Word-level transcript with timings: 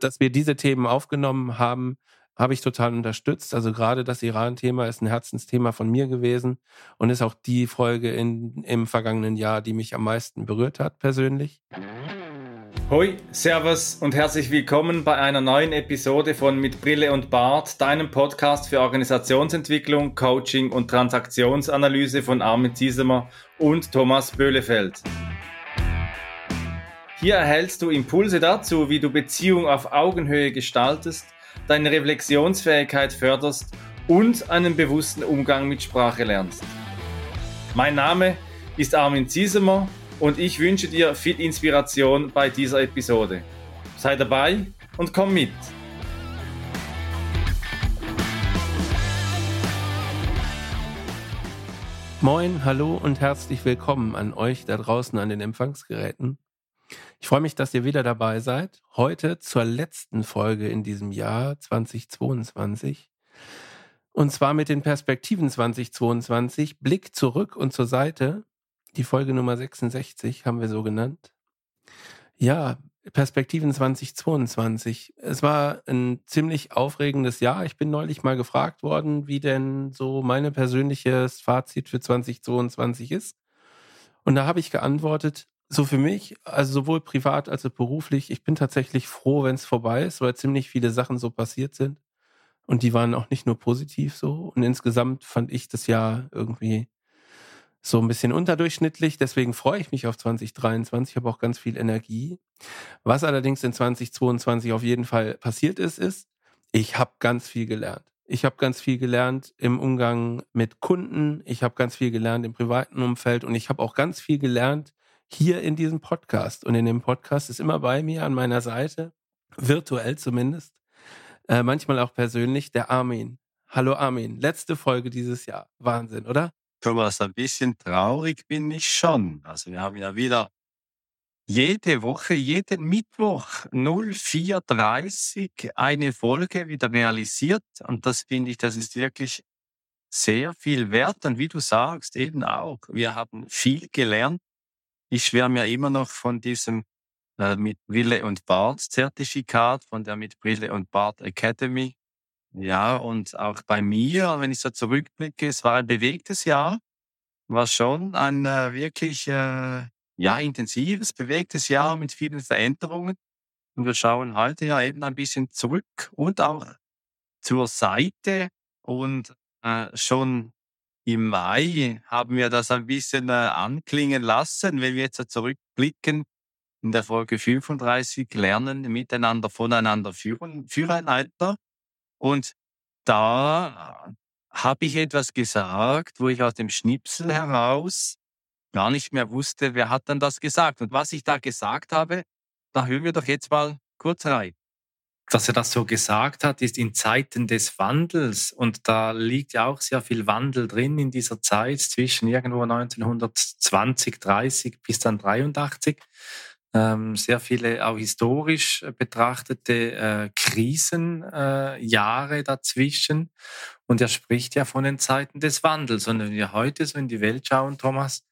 dass 0.00 0.20
wir 0.20 0.30
diese 0.30 0.56
Themen 0.56 0.86
aufgenommen 0.86 1.58
haben, 1.58 1.96
habe 2.36 2.52
ich 2.52 2.60
total 2.60 2.92
unterstützt. 2.92 3.54
Also 3.54 3.72
gerade 3.72 4.04
das 4.04 4.22
Iran-Thema 4.22 4.86
ist 4.86 5.02
ein 5.02 5.06
Herzensthema 5.06 5.72
von 5.72 5.88
mir 5.88 6.06
gewesen 6.06 6.58
und 6.98 7.10
ist 7.10 7.22
auch 7.22 7.34
die 7.34 7.66
Folge 7.66 8.12
in, 8.12 8.62
im 8.64 8.86
vergangenen 8.86 9.36
Jahr, 9.36 9.62
die 9.62 9.72
mich 9.72 9.94
am 9.94 10.04
meisten 10.04 10.44
berührt 10.44 10.78
hat 10.78 10.98
persönlich. 10.98 11.62
Hoi, 12.88 13.16
Servus 13.32 13.96
und 13.96 14.14
herzlich 14.14 14.52
willkommen 14.52 15.02
bei 15.02 15.16
einer 15.16 15.40
neuen 15.40 15.72
Episode 15.72 16.34
von 16.34 16.60
Mit 16.60 16.80
Brille 16.80 17.12
und 17.12 17.30
Bart, 17.30 17.80
deinem 17.80 18.12
Podcast 18.12 18.68
für 18.68 18.80
Organisationsentwicklung, 18.80 20.14
Coaching 20.14 20.70
und 20.70 20.88
Transaktionsanalyse 20.88 22.22
von 22.22 22.42
Armin 22.42 22.76
Ziesemer 22.76 23.28
und 23.58 23.90
Thomas 23.90 24.30
Böhlefeld. 24.30 25.02
Hier 27.18 27.36
erhältst 27.36 27.80
du 27.80 27.88
Impulse 27.88 28.40
dazu, 28.40 28.90
wie 28.90 29.00
du 29.00 29.08
Beziehung 29.08 29.66
auf 29.66 29.90
Augenhöhe 29.90 30.52
gestaltest, 30.52 31.24
deine 31.66 31.90
Reflexionsfähigkeit 31.90 33.10
förderst 33.10 33.74
und 34.06 34.50
einen 34.50 34.76
bewussten 34.76 35.24
Umgang 35.24 35.66
mit 35.66 35.82
Sprache 35.82 36.24
lernst. 36.24 36.62
Mein 37.74 37.94
Name 37.94 38.36
ist 38.76 38.94
Armin 38.94 39.30
Ziesemer 39.30 39.88
und 40.20 40.38
ich 40.38 40.60
wünsche 40.60 40.88
dir 40.88 41.14
viel 41.14 41.40
Inspiration 41.40 42.30
bei 42.30 42.50
dieser 42.50 42.82
Episode. 42.82 43.42
Sei 43.96 44.14
dabei 44.14 44.66
und 44.98 45.14
komm 45.14 45.32
mit! 45.32 45.52
Moin, 52.20 52.62
hallo 52.66 53.00
und 53.02 53.22
herzlich 53.22 53.64
willkommen 53.64 54.14
an 54.14 54.34
euch 54.34 54.66
da 54.66 54.76
draußen 54.76 55.18
an 55.18 55.30
den 55.30 55.40
Empfangsgeräten. 55.40 56.36
Ich 57.18 57.28
freue 57.28 57.40
mich, 57.40 57.54
dass 57.54 57.74
ihr 57.74 57.84
wieder 57.84 58.02
dabei 58.02 58.40
seid. 58.40 58.82
Heute 58.94 59.38
zur 59.38 59.64
letzten 59.64 60.22
Folge 60.22 60.68
in 60.68 60.82
diesem 60.82 61.12
Jahr 61.12 61.58
2022. 61.58 63.10
Und 64.12 64.30
zwar 64.30 64.54
mit 64.54 64.68
den 64.68 64.82
Perspektiven 64.82 65.50
2022. 65.50 66.78
Blick 66.80 67.14
zurück 67.14 67.56
und 67.56 67.72
zur 67.72 67.86
Seite 67.86 68.44
die 68.96 69.04
Folge 69.04 69.34
Nummer 69.34 69.56
66 69.56 70.46
haben 70.46 70.60
wir 70.60 70.68
so 70.68 70.82
genannt. 70.82 71.32
Ja, 72.36 72.78
Perspektiven 73.12 73.72
2022. 73.72 75.14
Es 75.16 75.42
war 75.42 75.82
ein 75.86 76.20
ziemlich 76.26 76.72
aufregendes 76.72 77.40
Jahr. 77.40 77.64
Ich 77.64 77.76
bin 77.76 77.90
neulich 77.90 78.22
mal 78.22 78.36
gefragt 78.36 78.82
worden, 78.82 79.26
wie 79.26 79.40
denn 79.40 79.92
so 79.92 80.22
meine 80.22 80.50
persönliches 80.50 81.40
Fazit 81.40 81.88
für 81.88 82.00
2022 82.00 83.12
ist. 83.12 83.36
Und 84.24 84.34
da 84.34 84.46
habe 84.46 84.60
ich 84.60 84.70
geantwortet, 84.70 85.46
so 85.68 85.84
für 85.84 85.98
mich, 85.98 86.36
also 86.44 86.72
sowohl 86.72 87.00
privat 87.00 87.48
als 87.48 87.66
auch 87.66 87.70
beruflich, 87.70 88.30
ich 88.30 88.44
bin 88.44 88.54
tatsächlich 88.54 89.08
froh, 89.08 89.42
wenn 89.44 89.56
es 89.56 89.64
vorbei 89.64 90.04
ist, 90.04 90.20
weil 90.20 90.36
ziemlich 90.36 90.70
viele 90.70 90.90
Sachen 90.90 91.18
so 91.18 91.30
passiert 91.30 91.74
sind. 91.74 91.98
Und 92.66 92.82
die 92.82 92.92
waren 92.92 93.14
auch 93.14 93.30
nicht 93.30 93.46
nur 93.46 93.58
positiv 93.58 94.16
so. 94.16 94.52
Und 94.54 94.62
insgesamt 94.62 95.24
fand 95.24 95.52
ich 95.52 95.68
das 95.68 95.86
Jahr 95.86 96.28
irgendwie 96.32 96.88
so 97.82 98.00
ein 98.00 98.08
bisschen 98.08 98.32
unterdurchschnittlich. 98.32 99.18
Deswegen 99.18 99.54
freue 99.54 99.80
ich 99.80 99.92
mich 99.92 100.06
auf 100.06 100.18
2023. 100.18 101.12
Ich 101.12 101.16
habe 101.16 101.28
auch 101.28 101.38
ganz 101.38 101.58
viel 101.58 101.76
Energie. 101.76 102.38
Was 103.04 103.24
allerdings 103.24 103.62
in 103.64 103.72
2022 103.72 104.72
auf 104.72 104.82
jeden 104.82 105.04
Fall 105.04 105.34
passiert 105.34 105.78
ist, 105.78 105.98
ist, 105.98 106.28
ich 106.72 106.98
habe 106.98 107.12
ganz 107.20 107.48
viel 107.48 107.66
gelernt. 107.66 108.04
Ich 108.24 108.44
habe 108.44 108.56
ganz 108.56 108.80
viel 108.80 108.98
gelernt 108.98 109.54
im 109.56 109.78
Umgang 109.78 110.42
mit 110.52 110.80
Kunden. 110.80 111.42
Ich 111.44 111.62
habe 111.62 111.76
ganz 111.76 111.94
viel 111.94 112.10
gelernt 112.10 112.44
im 112.44 112.52
privaten 112.52 113.00
Umfeld 113.02 113.44
und 113.44 113.54
ich 113.54 113.68
habe 113.68 113.82
auch 113.82 113.94
ganz 113.94 114.20
viel 114.20 114.38
gelernt 114.38 114.92
hier 115.32 115.62
in 115.62 115.76
diesem 115.76 116.00
Podcast. 116.00 116.64
Und 116.64 116.74
in 116.74 116.84
dem 116.84 117.00
Podcast 117.00 117.50
ist 117.50 117.60
immer 117.60 117.78
bei 117.80 118.02
mir 118.02 118.24
an 118.24 118.34
meiner 118.34 118.60
Seite, 118.60 119.12
virtuell 119.56 120.16
zumindest, 120.18 120.72
äh, 121.48 121.62
manchmal 121.62 121.98
auch 121.98 122.12
persönlich, 122.12 122.70
der 122.72 122.90
Armin. 122.90 123.38
Hallo 123.68 123.94
Armin, 123.94 124.40
letzte 124.40 124.76
Folge 124.76 125.10
dieses 125.10 125.46
Jahr. 125.46 125.68
Wahnsinn, 125.78 126.26
oder? 126.26 126.52
Thomas, 126.80 127.20
ein 127.20 127.34
bisschen 127.34 127.76
traurig 127.78 128.46
bin 128.46 128.70
ich 128.70 128.88
schon. 128.88 129.40
Also 129.44 129.70
wir 129.70 129.80
haben 129.80 129.96
ja 129.96 130.14
wieder 130.14 130.50
jede 131.48 132.02
Woche, 132.02 132.34
jeden 132.34 132.84
Mittwoch 132.84 133.66
04.30 133.72 135.70
eine 135.76 136.12
Folge 136.12 136.68
wieder 136.68 136.92
realisiert. 136.92 137.64
Und 137.86 138.04
das 138.06 138.22
finde 138.22 138.50
ich, 138.50 138.56
das 138.58 138.76
ist 138.76 138.96
wirklich 138.96 139.42
sehr 140.10 140.54
viel 140.54 140.90
wert. 140.90 141.24
Und 141.24 141.38
wie 141.38 141.48
du 141.48 141.60
sagst, 141.60 142.16
eben 142.16 142.42
auch, 142.44 142.80
wir 142.88 143.14
haben 143.14 143.48
viel 143.48 143.88
gelernt. 143.92 144.40
Ich 145.16 145.24
schwärme 145.24 145.60
ja 145.60 145.64
immer 145.64 145.88
noch 145.88 146.10
von 146.10 146.42
diesem 146.42 146.84
äh, 147.38 147.56
mit 147.56 147.78
Brille 147.86 148.22
und 148.26 148.44
Bart 148.44 148.80
Zertifikat, 148.80 149.82
von 149.82 150.04
der 150.04 150.14
mit 150.14 150.38
Brille 150.40 150.74
und 150.74 150.90
Bart 150.90 151.22
Academy. 151.22 151.96
Ja, 152.52 152.96
und 152.96 153.38
auch 153.38 153.62
bei 153.66 153.80
mir, 153.80 154.38
wenn 154.40 154.52
ich 154.52 154.60
so 154.60 154.68
zurückblicke, 154.68 155.46
es 155.46 155.64
war 155.64 155.76
ein 155.76 155.86
bewegtes 155.86 156.44
Jahr, 156.44 156.80
war 157.48 157.66
schon 157.66 158.14
ein 158.14 158.44
äh, 158.44 158.74
wirklich 158.74 159.26
äh, 159.28 159.86
ja 160.18 160.38
intensives, 160.38 161.14
bewegtes 161.14 161.68
Jahr 161.68 161.96
mit 161.96 162.12
vielen 162.12 162.40
Veränderungen. 162.40 163.16
Und 163.74 163.86
wir 163.86 163.94
schauen 163.94 164.36
heute 164.36 164.66
ja 164.66 164.82
eben 164.82 165.02
ein 165.02 165.14
bisschen 165.14 165.48
zurück 165.50 166.10
und 166.12 166.42
auch 166.42 166.66
zur 167.40 167.68
Seite. 167.68 168.50
Und 168.82 169.34
äh, 169.62 169.96
schon 169.96 170.52
im 171.06 171.28
Mai 171.28 172.00
haben 172.06 172.36
wir 172.36 172.50
das 172.50 172.72
ein 172.72 172.86
bisschen 172.86 173.28
äh, 173.28 173.32
anklingen 173.32 174.22
lassen, 174.22 174.80
wenn 174.80 174.94
wir 174.94 175.02
jetzt 175.02 175.30
zurückblicken. 175.30 176.24
In 176.82 176.92
der 176.92 177.04
Folge 177.04 177.38
35 177.38 178.34
lernen 178.34 178.82
miteinander 178.82 179.48
voneinander 179.48 180.12
führen, 180.12 180.66
füreinander. 180.68 181.56
Und 182.18 182.52
da 183.04 184.12
habe 184.50 184.84
ich 184.86 184.96
etwas 184.96 185.32
gesagt, 185.32 186.18
wo 186.18 186.28
ich 186.28 186.42
aus 186.42 186.54
dem 186.54 186.70
Schnipsel 186.70 187.32
heraus 187.32 188.16
gar 188.72 188.90
nicht 188.90 189.12
mehr 189.12 189.30
wusste, 189.30 189.74
wer 189.74 189.90
hat 189.90 190.08
dann 190.08 190.18
das 190.18 190.40
gesagt. 190.40 190.80
Und 190.80 190.90
was 190.90 191.12
ich 191.12 191.22
da 191.22 191.38
gesagt 191.38 191.92
habe, 191.92 192.24
da 192.72 192.86
hören 192.86 193.04
wir 193.04 193.12
doch 193.12 193.24
jetzt 193.24 193.50
mal 193.50 193.78
kurz 193.98 194.26
rein. 194.26 194.54
Dass 195.28 195.48
er 195.48 195.54
das 195.54 195.72
so 195.72 195.84
gesagt 195.84 196.44
hat, 196.44 196.62
ist 196.62 196.78
in 196.78 196.94
Zeiten 196.94 197.46
des 197.46 197.78
Wandels. 197.78 198.52
Und 198.52 198.88
da 198.88 199.10
liegt 199.10 199.54
ja 199.54 199.66
auch 199.66 199.80
sehr 199.80 200.00
viel 200.00 200.26
Wandel 200.26 200.68
drin 200.68 200.98
in 200.98 201.10
dieser 201.10 201.42
Zeit 201.42 201.80
zwischen 201.80 202.28
irgendwo 202.28 202.62
1920, 202.62 204.20
30 204.20 204.82
bis 204.82 205.00
dann 205.00 205.18
83 205.18 205.98
ähm, 206.76 207.16
sehr 207.16 207.40
viele 207.40 207.86
auch 207.86 207.96
historisch 207.96 208.84
betrachtete 208.98 209.92
äh, 209.92 210.30
Krisenjahre 210.34 212.38
äh, 212.38 212.42
dazwischen. 212.42 213.30
Und 213.86 214.00
er 214.00 214.08
spricht 214.08 214.54
ja 214.54 214.66
von 214.66 214.84
den 214.84 214.98
Zeiten 214.98 215.40
des 215.40 215.62
Wandels. 215.62 216.06
Und 216.06 216.18
wenn 216.18 216.32
wir 216.32 216.52
heute 216.52 216.84
so 216.84 216.98
in 216.98 217.08
die 217.08 217.20
Welt 217.20 217.48
schauen, 217.48 217.78
Thomas, 217.78 218.24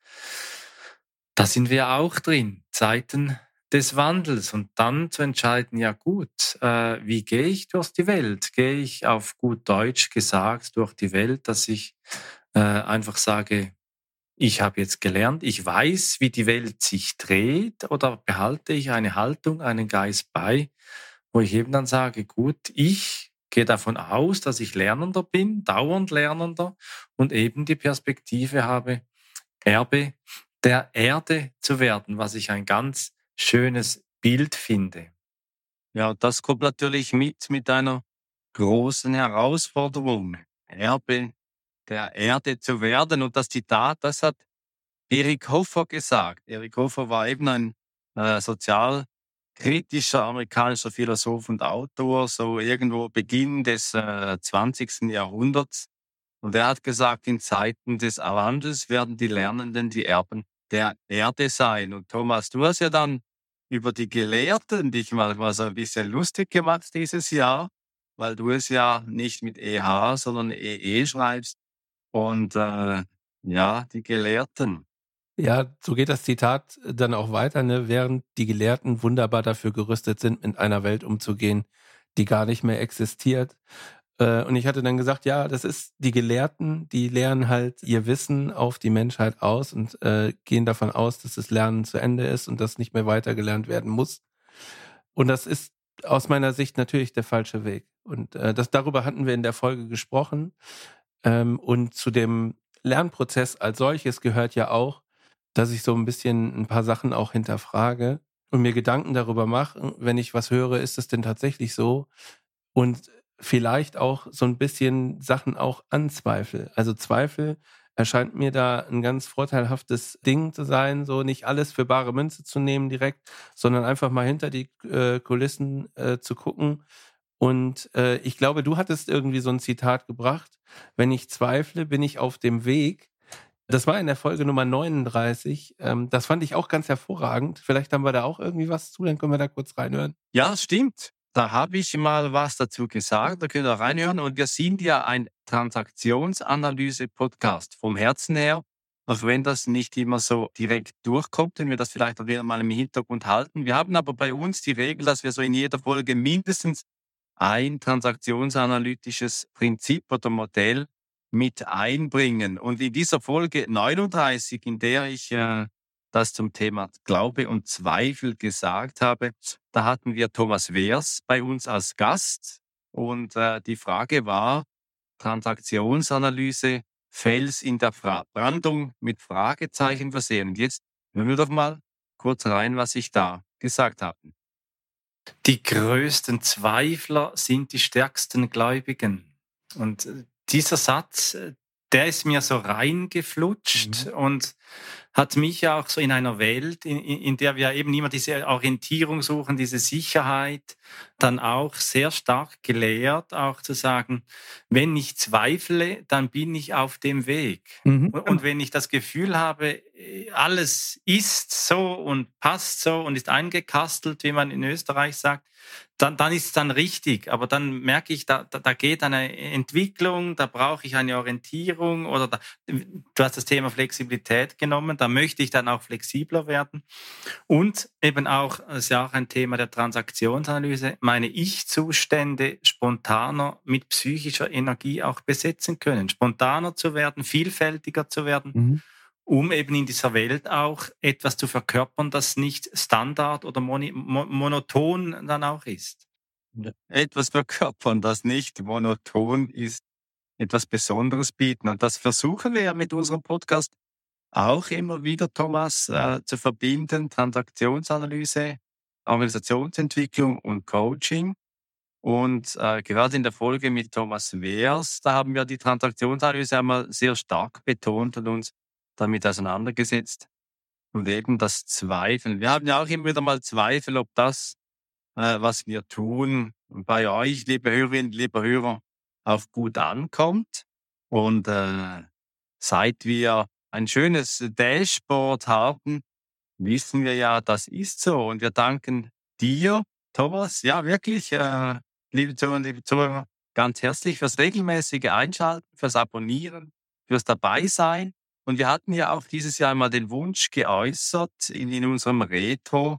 da 1.34 1.47
sind 1.47 1.71
wir 1.71 1.91
auch 1.91 2.19
drin. 2.21 2.65
Zeiten 2.71 3.38
des 3.74 3.96
Wandels 3.96 4.52
und 4.52 4.70
dann 4.76 5.10
zu 5.10 5.22
entscheiden, 5.22 5.78
ja 5.78 5.90
gut, 5.90 6.56
äh, 6.60 7.00
wie 7.04 7.24
gehe 7.24 7.48
ich 7.48 7.66
durch 7.66 7.92
die 7.92 8.06
Welt? 8.06 8.52
Gehe 8.52 8.74
ich 8.74 9.04
auf 9.04 9.36
gut 9.36 9.68
Deutsch 9.68 10.10
gesagt 10.10 10.76
durch 10.76 10.94
die 10.94 11.10
Welt, 11.10 11.48
dass 11.48 11.66
ich 11.66 11.96
äh, 12.54 12.60
einfach 12.60 13.16
sage, 13.16 13.74
ich 14.36 14.60
habe 14.60 14.80
jetzt 14.80 15.00
gelernt, 15.00 15.42
ich 15.42 15.66
weiß, 15.66 16.18
wie 16.20 16.30
die 16.30 16.46
Welt 16.46 16.82
sich 16.82 17.16
dreht 17.16 17.90
oder 17.90 18.18
behalte 18.18 18.72
ich 18.72 18.92
eine 18.92 19.16
Haltung, 19.16 19.60
einen 19.60 19.88
Geist 19.88 20.32
bei, 20.32 20.70
wo 21.32 21.40
ich 21.40 21.52
eben 21.52 21.72
dann 21.72 21.86
sage, 21.86 22.24
gut, 22.24 22.70
ich 22.74 23.32
gehe 23.50 23.64
davon 23.64 23.96
aus, 23.96 24.40
dass 24.40 24.60
ich 24.60 24.76
Lernender 24.76 25.24
bin, 25.24 25.64
dauernd 25.64 26.12
Lernender 26.12 26.76
und 27.16 27.32
eben 27.32 27.64
die 27.64 27.76
Perspektive 27.76 28.62
habe, 28.62 29.02
Erbe 29.64 30.14
der 30.62 30.90
Erde 30.92 31.50
zu 31.60 31.80
werden, 31.80 32.18
was 32.18 32.36
ich 32.36 32.52
ein 32.52 32.66
ganz 32.66 33.14
schönes 33.36 34.02
Bild 34.20 34.54
finde. 34.54 35.12
Ja, 35.94 36.14
das 36.14 36.42
kommt 36.42 36.62
natürlich 36.62 37.12
mit 37.12 37.48
mit 37.50 37.70
einer 37.70 38.02
großen 38.54 39.14
Herausforderung. 39.14 40.36
Erbe 40.66 41.32
der 41.88 42.14
Erde 42.14 42.58
zu 42.58 42.81
werden. 42.81 43.22
Und 43.22 43.36
das 43.36 43.48
Zitat, 43.48 44.02
das 44.02 44.22
hat 44.22 44.36
Erik 45.10 45.48
Hofer 45.48 45.86
gesagt. 45.86 46.42
Erik 46.48 46.76
Hofer 46.76 47.08
war 47.08 47.28
eben 47.28 47.48
ein 47.48 47.75
äh, 48.16 48.40
sozialkritischer 48.40 50.25
amerikanischer 50.25 50.90
Philosoph 50.90 51.48
und 51.48 51.62
Autor, 51.62 52.28
so 52.28 52.58
irgendwo 52.58 53.08
Beginn 53.08 53.64
des 53.64 53.94
äh, 53.94 54.38
20. 54.40 55.10
Jahrhunderts. 55.10 55.87
Und 56.40 56.54
er 56.54 56.69
hat 56.69 56.82
gesagt, 56.82 57.26
in 57.26 57.40
Zeiten 57.40 57.98
des 57.98 58.19
Wandels 58.19 58.88
werden 58.88 59.16
die 59.16 59.28
Lernenden 59.28 59.90
die 59.90 60.04
Erben 60.04 60.44
der 60.70 60.96
Erde 61.08 61.49
sein. 61.49 61.93
Und 61.93 62.08
Thomas, 62.08 62.50
du 62.50 62.64
hast 62.64 62.81
ja 62.81 62.90
dann 62.90 63.20
über 63.69 63.93
die 63.93 64.08
Gelehrten 64.08 64.90
dich 64.90 65.12
mal, 65.12 65.34
mal 65.34 65.52
so 65.52 65.64
ein 65.64 65.75
bisschen 65.75 66.08
lustig 66.08 66.50
gemacht 66.50 66.94
dieses 66.94 67.31
Jahr, 67.31 67.69
weil 68.16 68.37
du 68.37 68.50
es 68.50 68.69
ja 68.69 69.02
nicht 69.06 69.43
mit 69.43 69.58
EH, 69.58 70.16
sondern 70.16 70.50
EE 70.50 71.06
schreibst. 71.06 71.58
Und 72.12 72.55
äh, 72.56 73.02
ja, 73.43 73.84
die 73.93 74.02
Gelehrten. 74.02 74.87
Ja, 75.37 75.75
so 75.81 75.94
geht 75.94 76.08
das 76.08 76.22
Zitat 76.22 76.78
dann 76.84 77.12
auch 77.12 77.32
weiter, 77.32 77.64
ne? 77.64 77.88
während 77.88 78.25
die 78.38 78.46
Gelehrten 78.46 79.02
wunderbar 79.02 79.43
dafür 79.43 79.72
gerüstet 79.72 80.20
sind, 80.20 80.44
mit 80.44 80.58
einer 80.58 80.84
Welt 80.84 81.02
umzugehen, 81.02 81.64
die 82.16 82.25
gar 82.25 82.46
nicht 82.46 82.62
mehr 82.62 82.81
existiert. 82.81 83.56
Äh, 84.19 84.44
und 84.44 84.56
ich 84.56 84.66
hatte 84.66 84.82
dann 84.82 84.96
gesagt, 84.96 85.25
ja, 85.25 85.49
das 85.49 85.64
ist 85.64 85.94
die 85.99 86.11
Gelehrten, 86.11 86.88
die 86.88 87.08
lehren 87.08 87.49
halt 87.49 87.82
ihr 87.82 88.06
Wissen 88.06 88.52
auf 88.52 88.78
die 88.78 88.90
Menschheit 88.90 89.43
aus 89.43 89.72
und 89.72 90.00
äh, 90.02 90.32
gehen 90.44 90.66
davon 90.66 90.90
aus, 90.90 91.19
dass 91.19 91.34
das 91.34 91.50
Lernen 91.50 91.84
zu 91.84 91.99
Ende 91.99 92.26
ist 92.26 92.49
und 92.49 92.61
das 92.61 92.78
nicht 92.78 92.94
mehr 92.94 93.06
weitergelernt 93.06 93.69
werden 93.69 93.90
muss. 93.90 94.22
Und 95.14 95.28
das 95.28 95.46
ist 95.46 95.72
aus 96.05 96.28
meiner 96.28 96.52
Sicht 96.52 96.76
natürlich 96.76 97.12
der 97.12 97.25
falsche 97.25 97.64
Weg. 97.64 97.87
Und 98.05 98.34
äh, 98.37 98.55
das 98.55 98.70
darüber 98.70 99.05
hatten 99.05 99.26
wir 99.26 99.34
in 99.34 99.43
der 99.43 99.52
Folge 99.52 99.88
gesprochen. 99.88 100.52
Ähm, 101.25 101.58
und 101.58 101.94
zu 101.94 102.11
dem 102.11 102.55
Lernprozess 102.82 103.56
als 103.56 103.78
solches 103.78 104.20
gehört 104.20 104.55
ja 104.55 104.70
auch, 104.70 105.02
dass 105.55 105.70
ich 105.70 105.82
so 105.82 105.94
ein 105.94 106.05
bisschen 106.05 106.55
ein 106.61 106.66
paar 106.66 106.84
Sachen 106.84 107.12
auch 107.12 107.32
hinterfrage 107.32 108.20
und 108.50 108.62
mir 108.62 108.72
Gedanken 108.72 109.14
darüber 109.14 109.46
mache, 109.46 109.94
wenn 109.99 110.19
ich 110.19 110.34
was 110.34 110.50
höre, 110.50 110.81
ist 110.81 110.99
es 110.99 111.08
denn 111.08 111.22
tatsächlich 111.22 111.75
so? 111.75 112.08
Und 112.72 113.11
vielleicht 113.40 113.96
auch 113.96 114.26
so 114.31 114.44
ein 114.44 114.58
bisschen 114.58 115.20
Sachen 115.20 115.56
auch 115.56 115.84
anzweifle. 115.90 116.70
Also 116.75 116.94
Zweifel 116.94 117.58
erscheint 117.96 118.34
mir 118.34 118.50
da 118.50 118.81
ein 118.81 119.02
ganz 119.02 119.26
vorteilhaftes 119.26 120.19
Ding 120.26 120.52
zu 120.52 120.64
sein, 120.64 121.04
so 121.04 121.22
nicht 121.22 121.46
alles 121.46 121.72
für 121.72 121.84
bare 121.84 122.12
Münze 122.12 122.42
zu 122.42 122.58
nehmen 122.58 122.88
direkt, 122.88 123.20
sondern 123.54 123.84
einfach 123.84 124.10
mal 124.10 124.26
hinter 124.26 124.50
die 124.50 124.70
äh, 124.82 125.20
Kulissen 125.20 125.88
äh, 125.96 126.19
zu 126.19 126.34
gucken. 126.34 126.84
Und 127.38 127.90
äh, 127.94 128.16
ich 128.19 128.36
glaube, 128.36 128.62
du 128.62 128.76
hattest 128.76 129.08
irgendwie 129.08 129.40
so 129.40 129.50
ein 129.50 129.60
Zitat 129.60 130.06
gebracht. 130.06 130.58
Wenn 130.96 131.12
ich 131.12 131.30
zweifle, 131.30 131.87
bin 131.87 132.02
ich 132.02 132.19
auf 132.19 132.38
dem 132.38 132.64
Weg. 132.64 133.10
Das 133.66 133.87
war 133.87 133.98
in 133.98 134.06
der 134.06 134.16
Folge 134.16 134.44
Nummer 134.44 134.64
39. 134.64 135.76
Ähm, 135.78 136.10
das 136.10 136.26
fand 136.26 136.42
ich 136.42 136.54
auch 136.54 136.69
ganz 136.69 136.88
hervorragend. 136.88 137.58
Vielleicht 137.58 137.92
haben 137.92 138.04
wir 138.04 138.12
da 138.12 138.25
auch 138.25 138.40
irgendwie 138.40 138.69
was 138.69 138.92
zu, 138.92 139.04
dann 139.04 139.19
können 139.19 139.32
wir 139.32 139.38
da 139.38 139.48
kurz 139.48 139.76
reinhören. 139.76 140.14
Ja, 140.32 140.56
stimmt. 140.56 141.12
Da 141.36 141.50
habe 141.50 141.78
ich 141.78 141.96
mal 141.96 142.32
was 142.32 142.56
dazu 142.56 142.86
gesagt, 142.86 143.42
da 143.42 143.48
könnt 143.48 143.66
ihr 143.66 143.72
reinhören. 143.72 144.20
Und 144.20 144.36
wir 144.36 144.46
sind 144.46 144.81
ja 144.81 145.04
ein 145.04 145.28
Transaktionsanalyse-Podcast 145.46 147.75
vom 147.75 147.96
Herzen 147.96 148.36
her. 148.36 148.62
Auch 149.06 149.22
wenn 149.22 149.42
das 149.42 149.66
nicht 149.66 149.96
immer 149.96 150.20
so 150.20 150.48
direkt 150.56 150.92
durchkommt, 151.02 151.58
wenn 151.58 151.70
wir 151.70 151.76
das 151.76 151.90
vielleicht 151.90 152.20
auch 152.20 152.28
wieder 152.28 152.44
mal 152.44 152.60
im 152.60 152.70
Hintergrund 152.70 153.26
halten. 153.26 153.66
Wir 153.66 153.75
haben 153.75 153.96
aber 153.96 154.14
bei 154.14 154.32
uns 154.32 154.62
die 154.62 154.70
Regel, 154.70 155.06
dass 155.06 155.25
wir 155.25 155.32
so 155.32 155.42
in 155.42 155.54
jeder 155.54 155.81
Folge 155.81 156.14
mindestens 156.14 156.84
ein 157.34 157.80
transaktionsanalytisches 157.80 159.48
Prinzip 159.54 160.04
oder 160.12 160.30
Modell 160.30 160.87
mit 161.32 161.66
einbringen. 161.66 162.58
Und 162.58 162.80
in 162.80 162.92
dieser 162.92 163.20
Folge 163.20 163.66
39, 163.69 164.64
in 164.66 164.78
der 164.78 165.08
ich 165.08 165.32
äh, 165.32 165.66
das 166.14 166.32
zum 166.32 166.52
Thema 166.52 166.90
Glaube 167.05 167.49
und 167.49 167.66
Zweifel 167.66 168.37
gesagt 168.37 169.00
habe, 169.00 169.32
da 169.72 169.84
hatten 169.84 170.14
wir 170.14 170.32
Thomas 170.32 170.72
Wehrs 170.72 171.20
bei 171.26 171.43
uns 171.43 171.66
als 171.66 171.96
Gast. 171.96 172.61
Und 172.93 173.34
äh, 173.34 173.61
die 173.61 173.76
Frage 173.76 174.25
war, 174.25 174.64
Transaktionsanalyse, 175.19 176.82
Fels 177.11 177.62
in 177.62 177.78
der 177.78 177.93
Fra 177.93 178.25
Brandung 178.32 178.93
mit 179.00 179.20
Fragezeichen 179.20 180.12
versehen. 180.12 180.49
Und 180.49 180.58
jetzt 180.58 180.82
hören 181.12 181.28
wir 181.28 181.37
doch 181.37 181.49
mal 181.49 181.81
kurz 182.16 182.46
rein, 182.46 182.76
was 182.76 182.94
ich 182.94 183.11
da 183.11 183.43
gesagt 183.58 184.02
habe. 184.02 184.19
Die 185.46 185.62
größten 185.62 186.43
Zweifler 186.43 187.32
sind 187.34 187.72
die 187.72 187.78
stärksten 187.78 188.50
Gläubigen. 188.50 189.37
Und 189.75 190.06
äh, 190.06 190.25
dieser 190.49 190.76
Satz, 190.76 191.34
äh, 191.34 191.55
der 191.93 192.06
ist 192.06 192.25
mir 192.25 192.40
so 192.40 192.58
reingeflutscht 192.58 194.06
mhm. 194.06 194.12
und 194.12 194.56
hat 195.14 195.37
mich 195.37 195.69
auch 195.69 195.88
so 195.88 196.00
in 196.00 196.11
einer 196.11 196.38
Welt, 196.38 196.84
in, 196.84 196.99
in 196.99 197.37
der 197.37 197.55
wir 197.55 197.72
eben 197.72 197.94
immer 197.94 198.08
diese 198.08 198.46
Orientierung 198.49 199.22
suchen, 199.22 199.56
diese 199.56 199.78
Sicherheit, 199.78 200.76
dann 201.19 201.38
auch 201.38 201.76
sehr 201.76 202.11
stark 202.11 202.62
gelehrt, 202.62 203.32
auch 203.32 203.62
zu 203.62 203.75
sagen, 203.75 204.25
wenn 204.69 204.96
ich 204.96 205.16
zweifle, 205.16 206.05
dann 206.08 206.31
bin 206.31 206.55
ich 206.56 206.75
auf 206.75 206.99
dem 206.99 207.26
Weg. 207.26 207.62
Mhm. 207.84 208.08
Und, 208.08 208.28
und 208.28 208.43
wenn 208.43 208.58
ich 208.58 208.70
das 208.70 208.88
Gefühl 208.88 209.38
habe, 209.38 209.82
alles 210.32 211.00
ist 211.05 211.52
so 211.69 211.93
und 211.93 212.28
passt 212.40 212.81
so 212.81 213.00
und 213.02 213.14
ist 213.14 213.28
eingekastelt, 213.28 214.25
wie 214.25 214.32
man 214.32 214.50
in 214.50 214.64
Österreich 214.64 215.16
sagt, 215.16 215.46
dann, 215.96 216.16
dann 216.16 216.32
ist 216.32 216.46
es 216.46 216.52
dann 216.52 216.70
richtig. 216.70 217.32
Aber 217.32 217.46
dann 217.46 217.81
merke 217.81 218.12
ich, 218.12 218.26
da, 218.26 218.44
da, 218.44 218.58
da 218.58 218.75
geht 218.75 219.02
eine 219.02 219.37
Entwicklung, 219.37 220.37
da 220.37 220.46
brauche 220.46 220.87
ich 220.87 220.96
eine 220.96 221.16
Orientierung 221.16 222.06
oder 222.06 222.28
da, 222.28 222.40
du 222.66 223.25
hast 223.25 223.37
das 223.37 223.44
Thema 223.44 223.70
Flexibilität 223.70 224.58
genommen, 224.58 224.96
da 225.04 225.08
möchte 225.08 225.42
ich 225.42 225.50
dann 225.50 225.68
auch 225.68 225.82
flexibler 225.82 226.46
werden. 226.46 226.82
Und 227.46 227.90
eben 228.00 228.26
auch, 228.26 228.60
das 228.60 228.84
ist 228.84 228.88
ja 228.88 229.04
auch 229.04 229.12
ein 229.12 229.28
Thema 229.28 229.58
der 229.58 229.70
Transaktionsanalyse, 229.70 230.96
meine 231.00 231.26
Ich-Zustände 231.26 232.58
spontaner 232.62 233.60
mit 233.64 233.90
psychischer 233.90 234.50
Energie 234.50 235.02
auch 235.02 235.20
besetzen 235.20 235.78
können. 235.78 236.08
Spontaner 236.08 236.74
zu 236.74 236.94
werden, 236.94 237.22
vielfältiger 237.22 238.08
zu 238.08 238.24
werden. 238.24 238.52
Mhm 238.54 238.82
um 239.26 239.52
eben 239.52 239.74
in 239.74 239.86
dieser 239.86 240.12
Welt 240.12 240.50
auch 240.50 240.90
etwas 241.00 241.38
zu 241.38 241.46
verkörpern, 241.46 242.10
das 242.10 242.36
nicht 242.36 242.68
Standard 242.78 243.46
oder 243.46 243.62
monoton 243.62 245.26
dann 245.26 245.42
auch 245.42 245.64
ist. 245.64 246.06
Etwas 246.88 247.30
verkörpern, 247.30 248.02
das 248.02 248.24
nicht 248.24 248.60
monoton 248.60 249.48
ist, 249.48 249.82
etwas 250.36 250.66
Besonderes 250.66 251.32
bieten. 251.32 251.70
Und 251.70 251.82
das 251.82 251.96
versuchen 251.96 252.52
wir 252.52 252.64
ja 252.64 252.74
mit 252.74 252.92
unserem 252.92 253.22
Podcast 253.22 253.72
auch 254.34 254.70
immer 254.70 255.02
wieder, 255.04 255.32
Thomas, 255.32 255.88
äh, 255.88 256.20
zu 256.25 256.36
verbinden. 256.36 257.08
Transaktionsanalyse, 257.10 258.58
Organisationsentwicklung 259.06 260.38
und 260.38 260.66
Coaching. 260.66 261.34
Und 262.02 262.56
äh, 262.56 262.82
gerade 262.82 263.16
in 263.16 263.22
der 263.22 263.32
Folge 263.32 263.70
mit 263.70 263.92
Thomas 263.92 264.38
Wehrs, 264.40 265.00
da 265.00 265.12
haben 265.12 265.34
wir 265.34 265.44
die 265.46 265.58
Transaktionsanalyse 265.58 266.58
einmal 266.58 266.92
sehr 266.92 267.16
stark 267.16 267.64
betont 267.64 268.19
und 268.19 268.28
uns 268.28 268.52
damit 268.96 269.26
auseinandergesetzt 269.26 270.28
und 270.92 271.08
eben 271.08 271.38
das 271.38 271.64
Zweifeln. 271.64 272.40
Wir 272.40 272.50
haben 272.50 272.66
ja 272.66 272.82
auch 272.82 272.88
immer 272.88 273.06
wieder 273.06 273.20
mal 273.20 273.40
Zweifel, 273.40 273.96
ob 273.96 274.08
das, 274.14 274.56
äh, 275.16 275.40
was 275.40 275.66
wir 275.66 275.87
tun, 275.88 276.52
bei 276.69 277.08
euch, 277.08 277.46
liebe 277.46 277.70
Hörerinnen, 277.70 278.12
liebe 278.12 278.42
Hörer, 278.42 278.80
auch 279.25 279.44
gut 279.52 279.78
ankommt. 279.78 280.64
Und 281.08 281.48
äh, 281.48 282.02
seit 282.58 283.04
wir 283.04 283.46
ein 283.75 283.88
schönes 283.88 284.44
Dashboard 284.55 285.49
haben, 285.49 286.03
wissen 286.59 287.05
wir 287.05 287.17
ja, 287.17 287.41
das 287.41 287.67
ist 287.67 288.00
so. 288.00 288.29
Und 288.29 288.41
wir 288.41 288.50
danken 288.50 289.11
dir, 289.41 289.82
Thomas, 290.12 290.62
ja 290.62 290.85
wirklich, 290.85 291.32
äh, 291.32 291.81
liebe 292.12 292.37
Zuhörer, 292.37 292.61
liebe 292.61 292.85
Zuhörer, 292.85 293.26
ganz 293.55 293.83
herzlich 293.83 294.21
fürs 294.21 294.38
regelmäßige 294.38 295.07
Einschalten, 295.11 295.66
fürs 295.76 295.97
Abonnieren, 295.97 296.73
fürs 297.09 297.25
Dabeisein. 297.25 298.12
Und 298.47 298.59
wir 298.59 298.69
hatten 298.69 298.93
ja 298.93 299.11
auch 299.11 299.25
dieses 299.25 299.59
Jahr 299.59 299.75
mal 299.75 299.90
den 299.90 300.09
Wunsch 300.09 300.50
geäußert 300.50 301.50
in, 301.50 301.73
in 301.73 301.85
unserem 301.85 302.23
Retro 302.23 302.99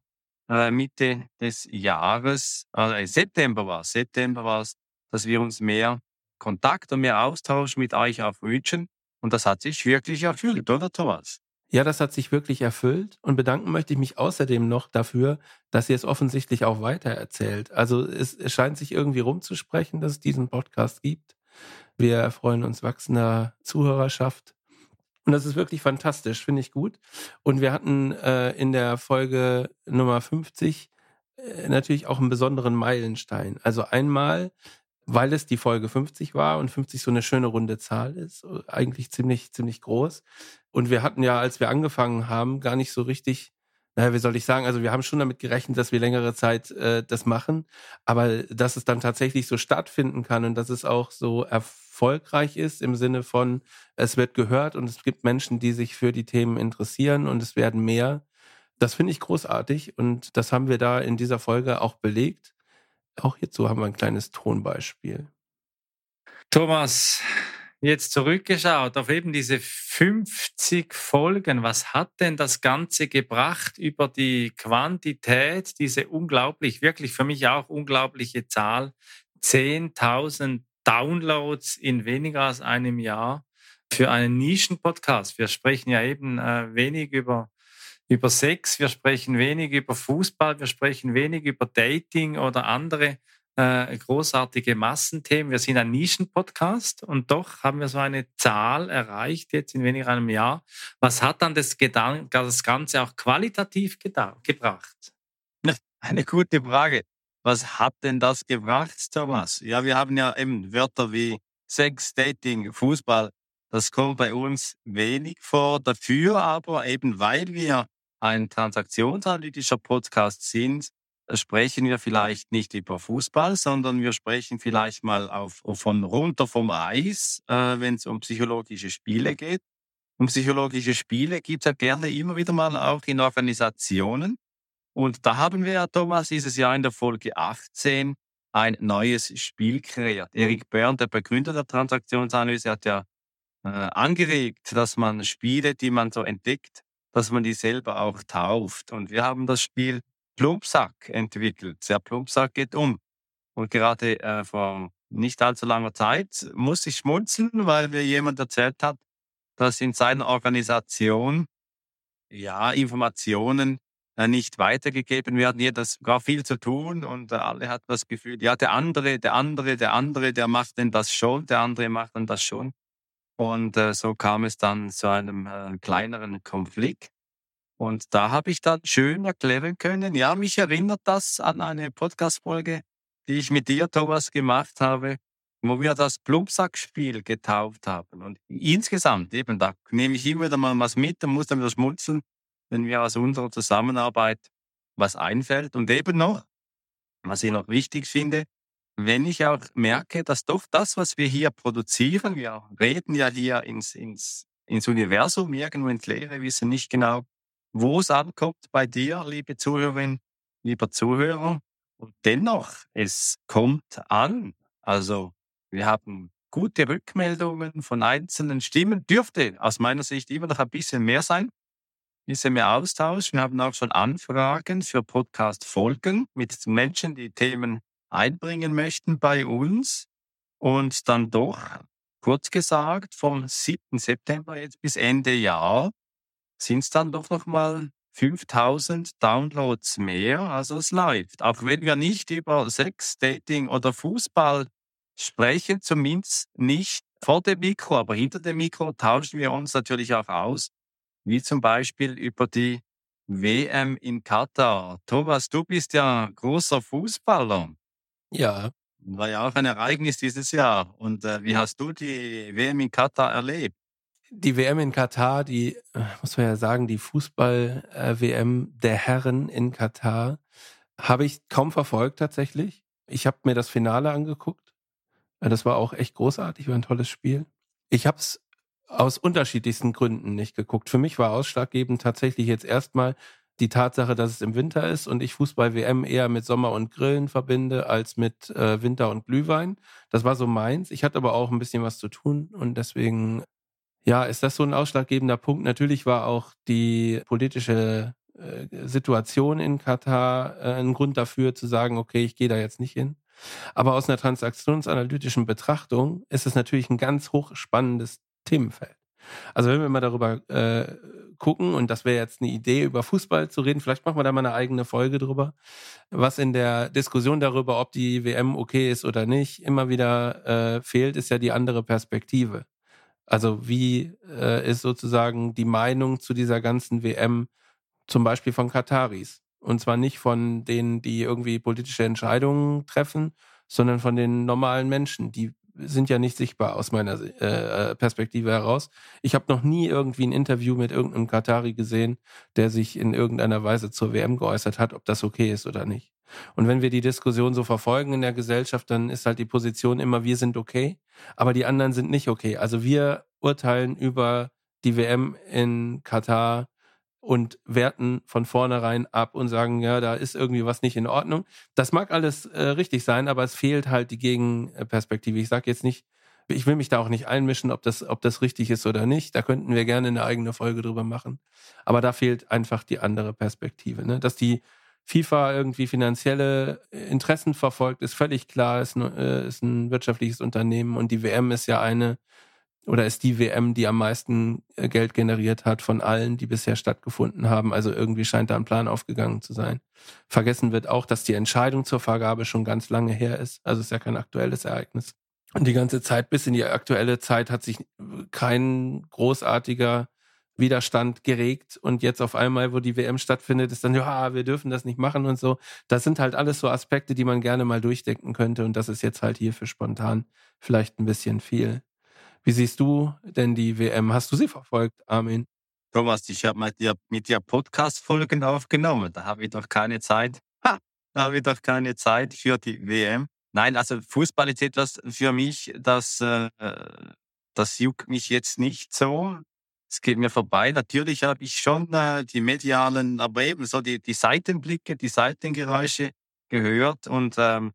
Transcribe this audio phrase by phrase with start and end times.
[0.50, 4.76] äh, Mitte des Jahres, äh, September war es, September war es,
[5.12, 6.02] dass wir uns mehr
[6.38, 8.90] Kontakt und mehr Austausch mit euch auch wünschen.
[9.26, 11.40] Und das hat sich wirklich erfüllt, oder Thomas?
[11.72, 15.40] Ja, das hat sich wirklich erfüllt und bedanken möchte ich mich außerdem noch dafür,
[15.72, 17.72] dass ihr es offensichtlich auch weitererzählt.
[17.72, 21.36] Also es, scheint sich irgendwie rumzusprechen, dass es diesen Podcast gibt.
[21.98, 24.54] Wir erfreuen uns wachsender Zuhörerschaft
[25.26, 27.00] und das ist wirklich fantastisch, finde ich gut.
[27.42, 30.92] Und wir hatten äh, in der Folge Nummer 50
[31.38, 33.58] äh, natürlich auch einen besonderen Meilenstein.
[33.64, 34.52] Also einmal,
[35.06, 39.12] weil es die Folge 50 war und 50 so eine schöne runde Zahl ist, eigentlich
[39.12, 40.24] ziemlich, ziemlich groß.
[40.72, 43.54] Und wir hatten ja, als wir angefangen haben, gar nicht so richtig
[43.96, 46.70] naja, wie soll ich sagen, also wir haben schon damit gerechnet, dass wir längere Zeit
[46.72, 47.66] äh, das machen,
[48.04, 52.82] aber dass es dann tatsächlich so stattfinden kann und dass es auch so erfolgreich ist
[52.82, 53.62] im Sinne von,
[53.96, 57.56] es wird gehört und es gibt Menschen, die sich für die Themen interessieren und es
[57.56, 58.26] werden mehr.
[58.80, 62.55] Das finde ich großartig und das haben wir da in dieser Folge auch belegt.
[63.22, 65.28] Auch hierzu haben wir ein kleines Tonbeispiel.
[66.50, 67.22] Thomas,
[67.82, 71.64] jetzt zurückgeschaut auf eben diese 50 Folgen.
[71.64, 77.70] Was hat denn das Ganze gebracht über die Quantität, diese unglaublich, wirklich für mich auch
[77.70, 78.94] unglaubliche Zahl,
[79.42, 83.46] 10.000 Downloads in weniger als einem Jahr
[83.92, 85.38] für einen Nischenpodcast.
[85.38, 87.50] Wir sprechen ja eben äh, wenig über
[88.08, 93.18] über Sex, wir sprechen wenig über Fußball, wir sprechen wenig über Dating oder andere
[93.56, 95.52] äh, großartige Massenthemen.
[95.52, 100.10] Wir sind ein Nischenpodcast und doch haben wir so eine Zahl erreicht jetzt in weniger
[100.10, 100.64] einem Jahr.
[101.00, 105.14] Was hat dann das, Gedan das Ganze auch qualitativ gebracht?
[106.00, 107.02] Eine gute Frage.
[107.44, 109.60] Was hat denn das gebracht, Thomas?
[109.62, 113.30] Ja, wir haben ja eben Wörter wie Sex, Dating, Fußball.
[113.72, 115.80] Das kommt bei uns wenig vor.
[115.80, 117.88] Dafür aber eben, weil wir
[118.26, 120.90] ein transaktionsanalytischer Podcast sind,
[121.34, 126.72] sprechen wir vielleicht nicht über Fußball, sondern wir sprechen vielleicht mal auf, von runter vom
[126.72, 129.62] Eis, äh, wenn es um psychologische Spiele geht.
[130.18, 134.38] Und psychologische Spiele gibt es ja gerne immer wieder mal auch in Organisationen.
[134.94, 138.16] Und da haben wir ja, Thomas, dieses Jahr in der Folge 18
[138.54, 140.30] ein neues Spiel kreiert.
[140.34, 143.04] Erik Börn, der Begründer der Transaktionsanalyse, hat ja
[143.66, 148.92] äh, angeregt, dass man Spiele, die man so entdeckt, dass man die selber auch tauft.
[148.92, 150.02] Und wir haben das Spiel
[150.36, 151.78] Plumpsack entwickelt.
[151.88, 153.00] Der Plumpsack geht um.
[153.56, 158.84] Und gerade äh, vor nicht allzu langer Zeit muss ich schmunzeln, weil mir jemand erzählt
[158.84, 158.98] hat,
[159.56, 161.46] dass in seiner Organisation
[162.30, 163.80] ja Informationen
[164.18, 165.62] äh, nicht weitergegeben werden.
[165.62, 169.20] Jeder hat gar viel zu tun und äh, alle hat das Gefühl, ja, der andere,
[169.20, 172.74] der andere, der andere, der macht denn das schon, der andere macht dann das schon.
[173.38, 177.10] Und äh, so kam es dann zu einem äh, kleineren Konflikt.
[177.78, 182.82] Und da habe ich dann schön erklären können, ja, mich erinnert das an eine Podcast-Folge,
[183.28, 185.18] die ich mit dir, Thomas, gemacht habe,
[185.62, 188.22] wo wir das Plumpsack-Spiel getauft haben.
[188.22, 191.70] Und insgesamt, eben, da nehme ich immer wieder mal was mit und muss dann wieder
[191.70, 192.22] schmunzeln,
[192.70, 194.40] wenn mir aus unserer Zusammenarbeit
[194.98, 195.76] was einfällt.
[195.76, 196.46] Und eben noch,
[197.24, 198.46] was ich noch wichtig finde,
[198.98, 203.64] wenn ich auch merke, dass doch das, was wir hier produzieren, wir reden ja hier
[203.64, 207.24] ins, ins, ins Universum, irgendwo ins Leere, wissen nicht genau,
[207.74, 210.20] wo es ankommt bei dir, liebe Zuhörerin,
[210.64, 211.60] lieber Zuhörer.
[211.98, 214.54] Und dennoch, es kommt an.
[214.82, 215.34] Also
[215.72, 219.06] wir haben gute Rückmeldungen von einzelnen Stimmen.
[219.08, 221.48] Dürfte aus meiner Sicht immer noch ein bisschen mehr sein.
[221.48, 221.52] Ein
[222.28, 223.34] bisschen mehr Austausch.
[223.34, 230.06] Wir haben auch schon Anfragen für Podcast-Folgen mit Menschen, die Themen einbringen möchten bei uns.
[230.60, 231.60] Und dann doch,
[232.22, 234.00] kurz gesagt, vom 7.
[234.00, 235.92] September jetzt bis Ende Jahr
[236.62, 240.40] sind es dann doch noch mal 5000 Downloads mehr.
[240.40, 241.42] Also es läuft.
[241.42, 244.68] Auch wenn wir nicht über Sex, Dating oder Fußball
[245.18, 250.28] sprechen, zumindest nicht vor dem Mikro, aber hinter dem Mikro tauschen wir uns natürlich auch
[250.28, 250.70] aus,
[251.26, 252.82] wie zum Beispiel über die
[253.28, 255.00] WM in Katar.
[255.06, 257.76] Thomas, du bist ja großer Fußballer.
[258.32, 258.70] Ja.
[259.00, 260.96] War ja auch ein Ereignis dieses Jahr.
[260.98, 263.76] Und äh, wie hast du die WM in Katar erlebt?
[264.32, 269.72] die WM in Katar, die, äh, muss man ja sagen, die Fußball-WM der Herren in
[269.72, 270.40] Katar,
[271.00, 272.84] habe ich kaum verfolgt tatsächlich.
[273.08, 274.74] Ich habe mir das Finale angeguckt.
[275.42, 277.46] Äh, das war auch echt großartig, war ein tolles Spiel.
[277.90, 278.42] Ich habe es
[278.88, 280.90] aus unterschiedlichsten Gründen nicht geguckt.
[280.90, 283.16] Für mich war ausschlaggebend tatsächlich jetzt erstmal
[283.60, 287.30] die Tatsache, dass es im Winter ist und ich Fußball-WM eher mit Sommer und Grillen
[287.30, 289.78] verbinde als mit äh, Winter und Glühwein.
[290.10, 290.92] Das war so meins.
[290.92, 293.44] Ich hatte aber auch ein bisschen was zu tun und deswegen
[294.06, 295.64] ja, ist das so ein ausschlaggebender Punkt?
[295.64, 301.98] Natürlich war auch die politische äh, Situation in Katar äh, ein Grund dafür zu sagen,
[301.98, 303.16] okay, ich gehe da jetzt nicht hin.
[303.74, 308.96] Aber aus einer transaktionsanalytischen Betrachtung ist es natürlich ein ganz hochspannendes Themenfeld.
[309.54, 310.96] Also wenn wir mal darüber äh,
[311.38, 314.32] gucken, und das wäre jetzt eine Idee, über Fußball zu reden, vielleicht machen wir da
[314.32, 315.54] mal eine eigene Folge drüber,
[316.10, 320.82] was in der Diskussion darüber, ob die WM okay ist oder nicht, immer wieder äh,
[320.82, 322.66] fehlt, ist ja die andere Perspektive.
[323.26, 327.48] Also wie äh, ist sozusagen die Meinung zu dieser ganzen WM
[328.08, 329.42] zum Beispiel von Kataris?
[329.60, 333.34] Und zwar nicht von denen, die irgendwie politische Entscheidungen treffen,
[333.68, 338.90] sondern von den normalen Menschen, die sind ja nicht sichtbar aus meiner äh, Perspektive heraus.
[339.22, 342.18] Ich habe noch nie irgendwie ein Interview mit irgendeinem Katari gesehen,
[342.56, 346.14] der sich in irgendeiner Weise zur WM geäußert hat, ob das okay ist oder nicht.
[346.56, 350.00] Und wenn wir die Diskussion so verfolgen in der Gesellschaft, dann ist halt die Position
[350.00, 350.98] immer, wir sind okay,
[351.36, 352.58] aber die anderen sind nicht okay.
[352.58, 354.50] Also wir urteilen über
[354.84, 356.68] die WM in Katar
[357.26, 361.46] und werten von vornherein ab und sagen, ja, da ist irgendwie was nicht in Ordnung.
[361.74, 365.40] Das mag alles äh, richtig sein, aber es fehlt halt die Gegenperspektive.
[365.40, 366.06] Ich sage jetzt nicht,
[366.48, 369.34] Ich will mich da auch nicht einmischen, ob das, ob das richtig ist oder nicht.
[369.34, 371.40] Da könnten wir gerne eine eigene Folge drüber machen.
[371.86, 374.06] Aber da fehlt einfach die andere Perspektive.
[374.06, 374.20] Ne?
[374.20, 374.62] Dass die
[375.06, 381.12] FIFA irgendwie finanzielle Interessen verfolgt, ist völlig klar, ist äh, ist ein wirtschaftliches Unternehmen und
[381.12, 382.18] die WM ist ja eine
[382.86, 386.76] oder ist die WM, die am meisten äh, Geld generiert hat von allen, die bisher
[386.76, 387.74] stattgefunden haben.
[387.74, 389.80] Also irgendwie scheint da ein Plan aufgegangen zu sein.
[390.28, 393.60] Vergessen wird auch, dass die Entscheidung zur Vergabe schon ganz lange her ist.
[393.64, 395.14] Also ist ja kein aktuelles Ereignis.
[395.54, 397.78] Und die ganze Zeit bis in die aktuelle Zeit hat sich
[398.32, 400.10] kein großartiger
[400.58, 404.72] Widerstand geregt und jetzt auf einmal, wo die WM stattfindet, ist dann, ja, wir dürfen
[404.72, 405.58] das nicht machen und so.
[405.88, 409.02] Das sind halt alles so Aspekte, die man gerne mal durchdenken könnte und das ist
[409.02, 410.26] jetzt halt hier für spontan
[410.60, 411.82] vielleicht ein bisschen viel.
[412.46, 414.14] Wie siehst du denn die WM?
[414.14, 415.46] Hast du sie verfolgt, Armin?
[415.92, 419.12] Thomas, ich habe mit dir, mit dir Podcast-Folgen aufgenommen.
[419.12, 420.40] Da habe ich doch keine Zeit.
[420.64, 420.78] Ha,
[421.14, 423.28] da habe ich doch keine Zeit für die WM.
[423.52, 426.50] Nein, also Fußball ist etwas für mich, das, äh,
[427.56, 429.40] das juckt mich jetzt nicht so
[429.96, 430.72] es geht mir vorbei.
[430.72, 436.12] Natürlich habe ich schon äh, die medialen, aber eben so die, die Seitenblicke, die Seitengeräusche
[436.50, 437.08] gehört.
[437.08, 437.72] Und ähm,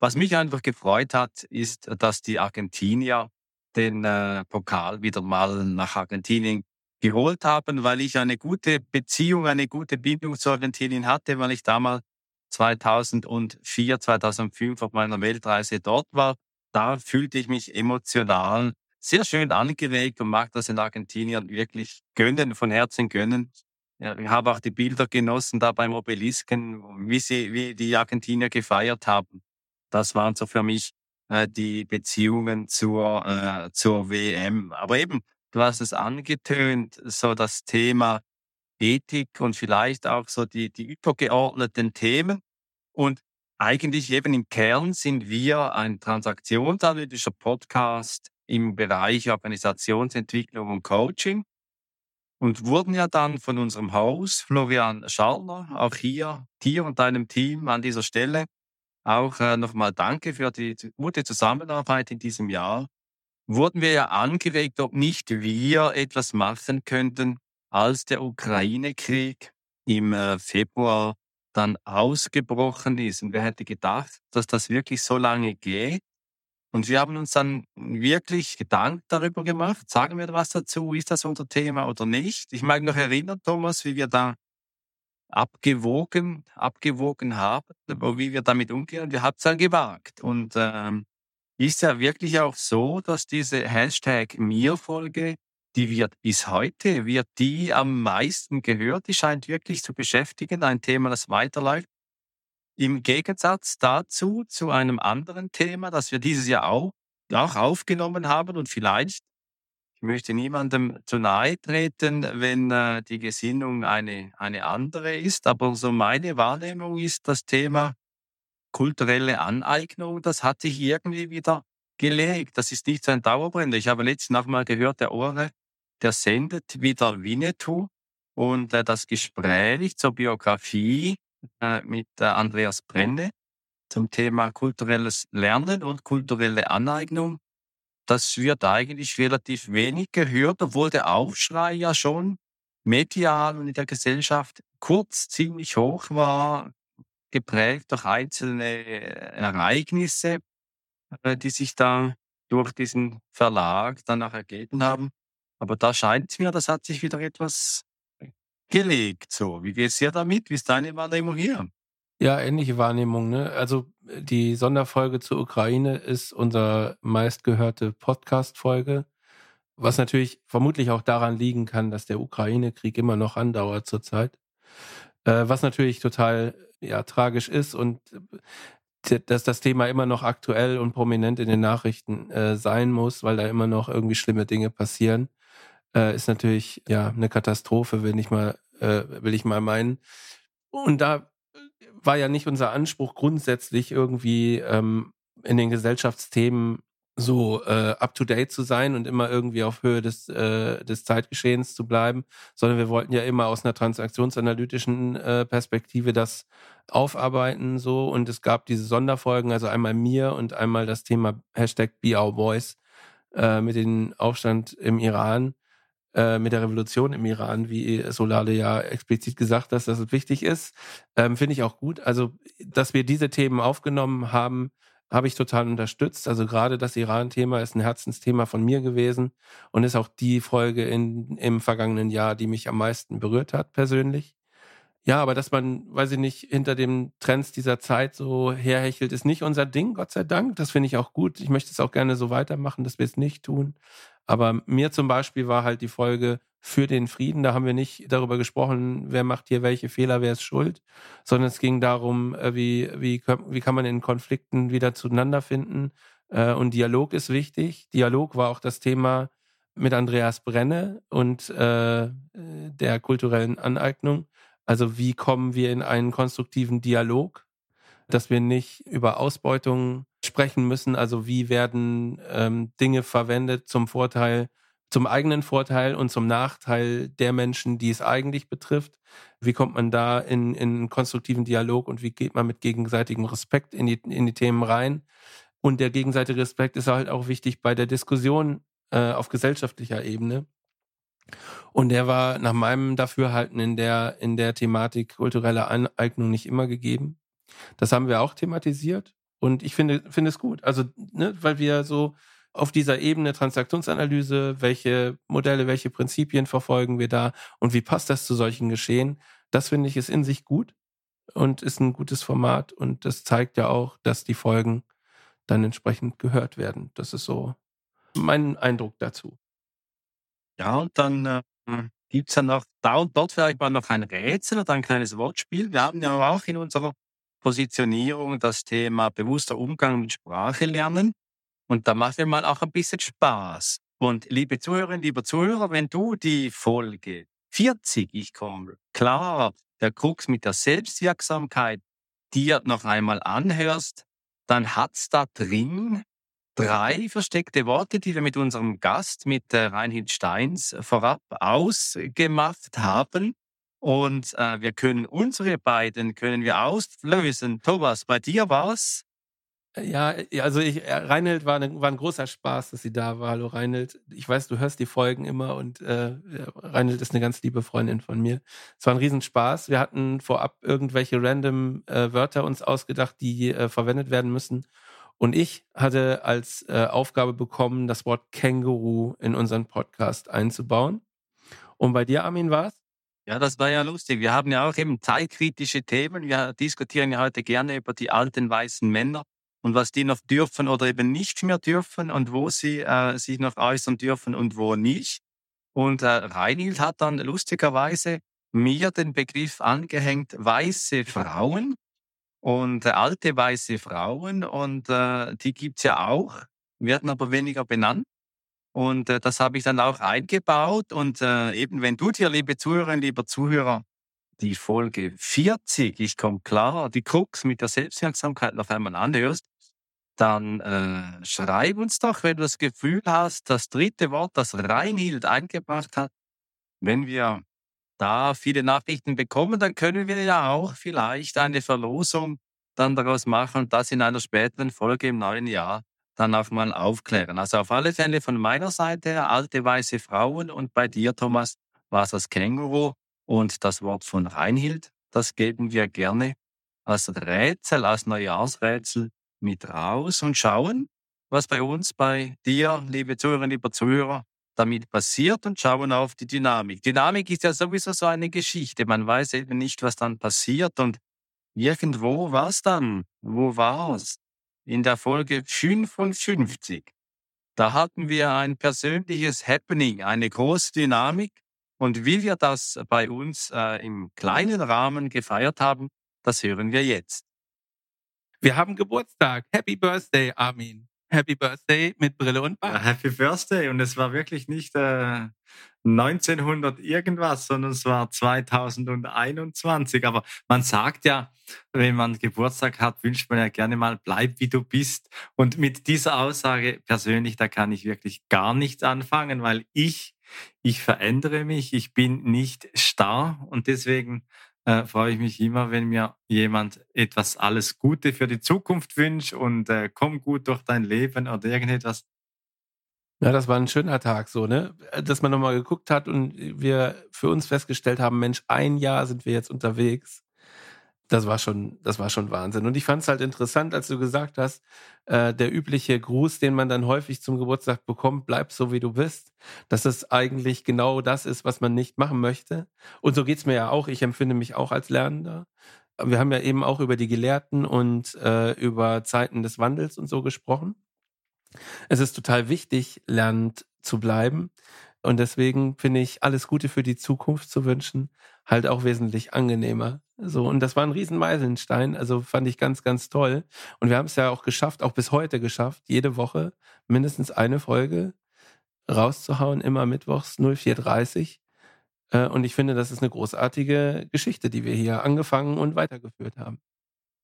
[0.00, 3.30] was mich einfach gefreut hat, ist, dass die Argentinier
[3.76, 6.64] den äh, Pokal wieder mal nach Argentinien
[7.00, 11.62] geholt haben, weil ich eine gute Beziehung, eine gute Bindung zu Argentinien hatte, weil ich
[11.62, 12.02] damals
[12.50, 16.36] 2004, 2005 auf meiner Weltreise dort war.
[16.72, 22.54] Da fühlte ich mich emotional sehr schön angeregt und mag das in Argentinien wirklich gönnen,
[22.54, 23.50] von Herzen gönnen.
[23.98, 28.48] Ja, ich habe auch die Bilder genossen da beim Obelisken, wie sie, wie die Argentinier
[28.48, 29.42] gefeiert haben.
[29.90, 30.92] Das waren so für mich
[31.28, 34.72] äh, die Beziehungen zur, äh, zur WM.
[34.72, 35.20] Aber eben,
[35.52, 38.20] du hast es angetönt, so das Thema
[38.80, 42.40] Ethik und vielleicht auch so die, die übergeordneten Themen.
[42.92, 43.20] Und
[43.58, 51.44] eigentlich eben im Kern sind wir ein transaktionsanalytischer Podcast, im Bereich Organisationsentwicklung und Coaching
[52.38, 57.68] und wurden ja dann von unserem Haus, Florian Scharner, auch hier, dir und deinem Team
[57.68, 58.46] an dieser Stelle
[59.04, 62.86] auch äh, nochmal danke für die gute Zusammenarbeit in diesem Jahr,
[63.46, 67.38] wurden wir ja angeregt, ob nicht wir etwas machen könnten,
[67.70, 69.52] als der Ukraine-Krieg
[69.86, 71.14] im äh, Februar
[71.54, 73.22] dann ausgebrochen ist.
[73.22, 76.02] Und wer hätte gedacht, dass das wirklich so lange geht?
[76.74, 79.90] Und wir haben uns dann wirklich Gedanken darüber gemacht.
[79.90, 80.94] Sagen wir was dazu?
[80.94, 82.52] Ist das unser Thema oder nicht?
[82.52, 84.34] Ich mag noch erinnern, Thomas, wie wir da
[85.32, 89.10] abgewogen, abgewogen haben, wie wir damit umgehen.
[89.10, 90.20] Wir haben es dann gewagt.
[90.20, 91.06] Und ähm,
[91.58, 95.36] ist ja wirklich auch so, dass diese Hashtag Mir-Folge,
[95.76, 99.08] die wird bis heute, wird die am meisten gehört.
[99.08, 100.62] Die scheint wirklich zu beschäftigen.
[100.62, 101.88] Ein Thema, das weiterläuft.
[102.76, 106.92] Im Gegensatz dazu zu einem anderen Thema, das wir dieses Jahr auch,
[107.32, 109.22] auch aufgenommen haben und vielleicht,
[110.02, 115.76] ich möchte niemandem zu nahe treten, wenn äh, die Gesinnung eine, eine andere ist, aber
[115.76, 117.94] so meine Wahrnehmung ist das Thema
[118.72, 121.62] kulturelle Aneignung, das hat sich irgendwie wieder
[121.98, 122.58] gelegt.
[122.58, 123.76] Das ist nicht so ein Dauerbrenner.
[123.76, 125.50] Ich habe letztens noch mal gehört, der Ohre,
[126.02, 127.86] der sendet wieder Winnetou
[128.34, 131.14] und äh, das Gespräch zur Biografie
[131.60, 133.30] äh, mit äh, Andreas Brenne
[133.88, 137.38] zum Thema kulturelles Lernen und kulturelle Aneignung.
[138.06, 142.38] Das wird eigentlich relativ wenig gehört, obwohl der Aufschrei ja schon
[142.84, 146.72] medial und in der Gesellschaft kurz ziemlich hoch war,
[147.30, 148.84] geprägt durch einzelne
[149.34, 150.38] Ereignisse,
[151.22, 152.14] äh, die sich da
[152.48, 155.10] durch diesen Verlag danach ergeben haben.
[155.60, 157.82] Aber da scheint es mir, das hat sich wieder etwas
[158.68, 159.32] gelegt.
[159.32, 160.50] So, wie geht's dir damit?
[160.50, 161.68] Wie ist deine Wahrnehmung hier?
[162.22, 163.30] Ja, ähnliche Wahrnehmung.
[163.30, 163.50] Ne?
[163.50, 169.06] Also die Sonderfolge zur Ukraine ist unsere meistgehörte Podcast-Folge,
[169.76, 174.38] was natürlich vermutlich auch daran liegen kann, dass der Ukraine-Krieg immer noch andauert zurzeit.
[175.24, 178.00] Äh, was natürlich total ja, tragisch ist und
[179.10, 183.24] äh, dass das Thema immer noch aktuell und prominent in den Nachrichten äh, sein muss,
[183.24, 185.28] weil da immer noch irgendwie schlimme Dinge passieren
[185.94, 189.98] äh, ist natürlich ja eine Katastrophe, will ich mal, äh, will ich mal meinen.
[190.70, 191.31] Und da
[192.04, 195.12] war ja nicht unser Anspruch grundsätzlich irgendwie ähm,
[195.44, 196.80] in den Gesellschaftsthemen
[197.16, 201.04] so äh, up to date zu sein und immer irgendwie auf Höhe des, äh, des
[201.04, 206.46] Zeitgeschehens zu bleiben, sondern wir wollten ja immer aus einer transaktionsanalytischen äh, Perspektive das
[206.88, 208.08] aufarbeiten so.
[208.08, 212.34] Und es gab diese Sonderfolgen, also einmal mir und einmal das Thema Hashtag Be Our
[212.34, 212.78] Voice
[213.34, 215.54] äh, mit dem Aufstand im Iran
[216.14, 220.42] äh, mit der Revolution im Iran, wie Solade ja explizit gesagt hat, dass das wichtig
[220.42, 220.74] ist,
[221.16, 222.00] ähm, finde ich auch gut.
[222.00, 224.70] Also, dass wir diese Themen aufgenommen haben,
[225.10, 226.26] habe ich total unterstützt.
[226.26, 229.32] Also gerade das Iran-Thema ist ein Herzensthema von mir gewesen
[229.70, 233.72] und ist auch die Folge in, im vergangenen Jahr, die mich am meisten berührt hat
[233.72, 234.34] persönlich.
[235.04, 239.24] Ja, aber dass man, weiß ich nicht, hinter dem Trends dieser Zeit so herhechelt, ist
[239.24, 240.54] nicht unser Ding, Gott sei Dank.
[240.56, 241.40] Das finde ich auch gut.
[241.40, 243.74] Ich möchte es auch gerne so weitermachen, dass wir es nicht tun.
[244.26, 247.42] Aber mir zum Beispiel war halt die Folge für den Frieden.
[247.42, 250.82] Da haben wir nicht darüber gesprochen, wer macht hier welche Fehler, wer ist schuld,
[251.24, 255.90] sondern es ging darum, äh, wie, wie, wie kann man in Konflikten wieder zueinander finden.
[256.28, 257.90] Äh, und Dialog ist wichtig.
[257.90, 259.30] Dialog war auch das Thema
[259.74, 264.26] mit Andreas Brenne und äh, der kulturellen Aneignung.
[264.72, 267.46] Also wie kommen wir in einen konstruktiven Dialog,
[268.08, 270.96] dass wir nicht über Ausbeutung sprechen müssen.
[270.96, 274.48] Also wie werden ähm, Dinge verwendet zum Vorteil
[274.88, 278.98] zum eigenen Vorteil und zum Nachteil der Menschen, die es eigentlich betrifft.
[279.42, 283.26] Wie kommt man da in, in einen konstruktiven Dialog und wie geht man mit gegenseitigem
[283.26, 285.02] Respekt in die, in die Themen rein?
[285.60, 290.46] Und der gegenseitige Respekt ist halt auch wichtig bei der Diskussion äh, auf gesellschaftlicher Ebene.
[291.72, 296.66] Und der war nach meinem Dafürhalten in der, in der Thematik kulturelle Aneignung nicht immer
[296.66, 297.18] gegeben.
[297.76, 299.14] Das haben wir auch thematisiert.
[299.38, 300.62] Und ich finde, finde es gut.
[300.64, 302.14] Also, ne, weil wir so
[302.52, 308.26] auf dieser Ebene Transaktionsanalyse, welche Modelle, welche Prinzipien verfolgen wir da und wie passt das
[308.26, 310.74] zu solchen Geschehen, das finde ich ist in sich gut
[311.34, 314.82] und ist ein gutes Format und das zeigt ja auch, dass die Folgen
[315.46, 316.90] dann entsprechend gehört werden.
[316.94, 317.54] Das ist so
[318.14, 319.38] mein Eindruck dazu.
[320.62, 321.42] Ja, und dann äh,
[322.08, 325.16] gibt es ja noch da und dort vielleicht mal noch ein Rätsel oder ein kleines
[325.16, 325.72] Wortspiel.
[325.72, 326.92] Wir haben ja auch in unserer
[327.40, 331.14] Positionierung das Thema bewusster Umgang mit Sprache lernen.
[331.68, 333.78] Und da macht mir mal auch ein bisschen Spaß.
[333.98, 340.28] Und liebe Zuhörerinnen, lieber Zuhörer, wenn du die Folge 40, ich komme klar, der Krux
[340.28, 341.80] mit der Selbstwirksamkeit,
[342.34, 344.04] dir noch einmal anhörst,
[344.46, 346.04] dann hat's da drin
[346.54, 353.34] drei versteckte Worte, die wir mit unserem Gast, mit äh, Reinhild Steins, vorab ausgemacht haben.
[353.80, 357.60] Und äh, wir können unsere beiden können wir auslösen.
[357.62, 359.04] Thomas, bei dir war's
[359.80, 363.30] ja, also ich, äh, Reinhild war, ne, war ein großer Spaß, dass sie da war.
[363.30, 364.00] Hallo Reinhild.
[364.10, 366.16] Ich weiß, du hörst die Folgen immer und äh,
[366.56, 368.42] Reinhild ist eine ganz liebe Freundin von mir.
[368.78, 369.70] Es war ein Riesenspaß.
[369.70, 374.66] Wir hatten vorab irgendwelche random äh, Wörter uns ausgedacht, die äh, verwendet werden müssen.
[375.18, 381.00] Und ich hatte als äh, Aufgabe bekommen, das Wort Känguru in unseren Podcast einzubauen.
[381.76, 382.74] Und bei dir, Armin, war es?
[383.26, 384.18] Ja, das war ja lustig.
[384.18, 386.24] Wir haben ja auch eben zeitkritische Themen.
[386.24, 389.22] Wir diskutieren ja heute gerne über die alten weißen Männer
[389.62, 393.38] und was die noch dürfen oder eben nicht mehr dürfen und wo sie äh, sich
[393.38, 395.22] noch äußern dürfen und wo nicht.
[395.72, 398.18] Und äh, Reinhild hat dann lustigerweise
[398.52, 401.76] mir den Begriff angehängt, weiße Frauen
[402.42, 406.42] und äh, alte weiße Frauen und äh, die gibt's ja auch,
[406.80, 408.04] werden aber weniger benannt.
[408.72, 410.92] Und äh, das habe ich dann auch eingebaut.
[410.92, 413.84] Und äh, eben, wenn du dir, liebe Zuhörerinnen, lieber Zuhörer,
[414.40, 419.46] die Folge 40, ich komme klar, die Krux mit der Selbstwirksamkeit noch einmal anhörst,
[420.16, 425.26] dann äh, schreib uns doch, wenn du das Gefühl hast, das dritte Wort, das Reinhild
[425.26, 426.10] eingebracht hat,
[426.80, 427.42] wenn wir
[428.02, 432.38] da viele Nachrichten bekommen, dann können wir ja auch vielleicht eine Verlosung
[432.74, 435.82] dann daraus machen und das in einer späteren Folge im neuen Jahr
[436.16, 437.38] dann auch mal aufklären.
[437.38, 441.54] Also auf alle Fälle von meiner Seite alte weiße Frauen und bei dir, Thomas,
[441.90, 442.92] war es das Känguru
[443.24, 446.34] und das Wort von Reinhild, das geben wir gerne
[446.84, 449.10] als Rätsel, als Neujahrsrätsel
[449.40, 450.88] mit raus und schauen,
[451.30, 456.26] was bei uns, bei dir, liebe Zuhörerinnen, lieber Zuhörer, damit passiert und schauen auf die
[456.26, 456.82] Dynamik.
[456.82, 458.86] Dynamik ist ja sowieso so eine Geschichte.
[458.86, 460.98] Man weiß eben nicht, was dann passiert und
[461.54, 463.04] irgendwo war es dann.
[463.22, 464.16] Wo war es?
[464.64, 466.84] In der Folge 55.
[467.54, 471.32] Da hatten wir ein persönliches Happening, eine große Dynamik.
[471.78, 475.88] Und wie wir das bei uns äh, im kleinen Rahmen gefeiert haben,
[476.22, 477.24] das hören wir jetzt.
[478.40, 479.44] Wir haben Geburtstag.
[479.52, 480.91] Happy Birthday, Armin.
[481.12, 482.74] Happy Birthday mit Brille und Bart.
[482.74, 483.68] Ja, Happy Birthday.
[483.68, 485.28] Und es war wirklich nicht äh,
[485.84, 490.06] 1900 irgendwas, sondern es war 2021.
[490.06, 491.30] Aber man sagt ja,
[491.74, 495.10] wenn man Geburtstag hat, wünscht man ja gerne mal, bleib wie du bist.
[495.36, 500.14] Und mit dieser Aussage persönlich, da kann ich wirklich gar nichts anfangen, weil ich,
[500.62, 504.24] ich verändere mich, ich bin nicht starr und deswegen
[504.64, 509.32] äh, freue ich mich immer, wenn mir jemand etwas alles Gute für die Zukunft wünscht
[509.32, 512.04] und äh, komm gut durch dein Leben oder irgendetwas.
[513.20, 514.74] Ja, das war ein schöner Tag so, ne?
[515.04, 519.24] Dass man nochmal geguckt hat und wir für uns festgestellt haben, Mensch, ein Jahr sind
[519.24, 520.24] wir jetzt unterwegs.
[521.12, 522.64] Das war schon, das war schon Wahnsinn.
[522.64, 524.62] Und ich fand es halt interessant, als du gesagt hast,
[525.04, 528.92] äh, der übliche Gruß, den man dann häufig zum Geburtstag bekommt, bleib so wie du
[528.94, 529.34] bist,
[529.68, 532.66] dass es eigentlich genau das ist, was man nicht machen möchte.
[533.02, 533.88] Und so geht's mir ja auch.
[533.88, 535.46] Ich empfinde mich auch als Lernender.
[536.02, 540.06] Wir haben ja eben auch über die Gelehrten und äh, über Zeiten des Wandels und
[540.08, 540.76] so gesprochen.
[541.88, 544.50] Es ist total wichtig, lernend zu bleiben.
[545.02, 548.10] Und deswegen finde ich alles Gute für die Zukunft zu wünschen,
[548.46, 550.00] halt auch wesentlich angenehmer.
[550.24, 551.96] So, und das war ein riesen Meilenstein.
[551.96, 553.42] Also fand ich ganz, ganz toll.
[553.80, 556.52] Und wir haben es ja auch geschafft, auch bis heute geschafft, jede Woche
[556.86, 558.14] mindestens eine Folge
[558.88, 561.40] rauszuhauen, immer mittwochs 0430.
[562.10, 566.36] Äh, und ich finde, das ist eine großartige Geschichte, die wir hier angefangen und weitergeführt
[566.36, 566.60] haben.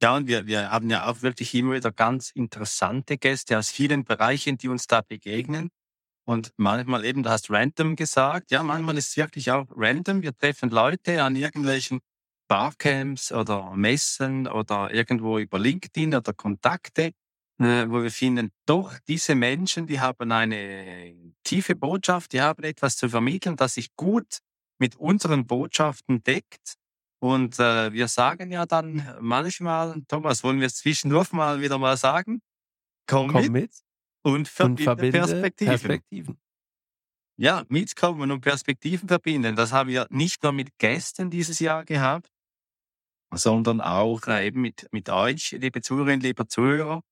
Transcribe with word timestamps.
Ja, 0.02 0.16
und 0.16 0.26
wir, 0.26 0.46
wir 0.46 0.70
haben 0.70 0.90
ja 0.90 1.06
auch 1.06 1.22
wirklich 1.22 1.54
immer 1.54 1.74
wieder 1.74 1.92
ganz 1.92 2.30
interessante 2.30 3.16
Gäste 3.16 3.58
aus 3.58 3.70
vielen 3.70 4.04
Bereichen, 4.04 4.58
die 4.58 4.68
uns 4.68 4.88
da 4.88 5.02
begegnen. 5.02 5.70
Und 6.24 6.52
manchmal 6.56 7.04
eben, 7.04 7.22
du 7.22 7.30
hast 7.30 7.48
random 7.50 7.94
gesagt, 7.96 8.50
ja, 8.50 8.62
manchmal 8.64 8.98
ist 8.98 9.10
es 9.10 9.16
wirklich 9.16 9.50
auch 9.52 9.66
random. 9.70 10.22
Wir 10.22 10.36
treffen 10.36 10.70
Leute 10.70 11.22
an 11.22 11.36
irgendwelchen 11.36 12.00
Barcamps 12.48 13.30
oder 13.30 13.76
Messen 13.76 14.48
oder 14.48 14.92
irgendwo 14.92 15.38
über 15.38 15.58
LinkedIn 15.58 16.14
oder 16.14 16.32
Kontakte, 16.32 17.12
äh, 17.60 17.86
wo 17.88 18.02
wir 18.02 18.10
finden, 18.10 18.50
doch, 18.66 18.94
diese 19.06 19.34
Menschen, 19.34 19.86
die 19.86 20.00
haben 20.00 20.32
eine 20.32 21.14
tiefe 21.44 21.76
Botschaft, 21.76 22.32
die 22.32 22.40
haben 22.40 22.64
etwas 22.64 22.96
zu 22.96 23.08
vermitteln, 23.08 23.56
das 23.56 23.74
sich 23.74 23.94
gut 23.96 24.38
mit 24.80 24.96
unseren 24.96 25.46
Botschaften 25.46 26.22
deckt. 26.22 26.76
Und 27.20 27.58
äh, 27.58 27.92
wir 27.92 28.08
sagen 28.08 28.52
ja 28.52 28.64
dann 28.64 29.16
manchmal, 29.20 30.00
Thomas, 30.06 30.44
wollen 30.44 30.60
wir 30.60 30.66
es 30.66 30.76
zwischendurch 30.76 31.32
mal 31.32 31.60
wieder 31.60 31.78
mal 31.78 31.96
sagen? 31.96 32.40
Komm, 33.08 33.32
Komm 33.32 33.42
mit, 33.42 33.52
mit, 33.52 33.72
und 34.22 34.46
verbinde, 34.46 34.80
und 34.80 34.84
verbinde 34.84 35.18
Perspektiven. 35.18 35.70
Perspektiven. 35.70 36.38
Ja, 37.40 37.64
mitkommen 37.68 38.30
und 38.30 38.40
Perspektiven 38.40 39.08
verbinden. 39.08 39.56
Das 39.56 39.72
haben 39.72 39.88
wir 39.88 40.06
nicht 40.10 40.42
nur 40.42 40.52
mit 40.52 40.76
Gästen 40.78 41.30
dieses 41.30 41.58
Jahr 41.58 41.84
gehabt, 41.84 42.30
sondern 43.34 43.80
auch 43.80 44.26
äh, 44.26 44.46
eben 44.46 44.60
mit, 44.60 44.88
mit 44.92 45.08
euch, 45.10 45.52
liebe 45.52 45.80
Zuhörerinnen, 45.80 46.20
liebe 46.20 46.46
Zuhörer. 46.46 47.02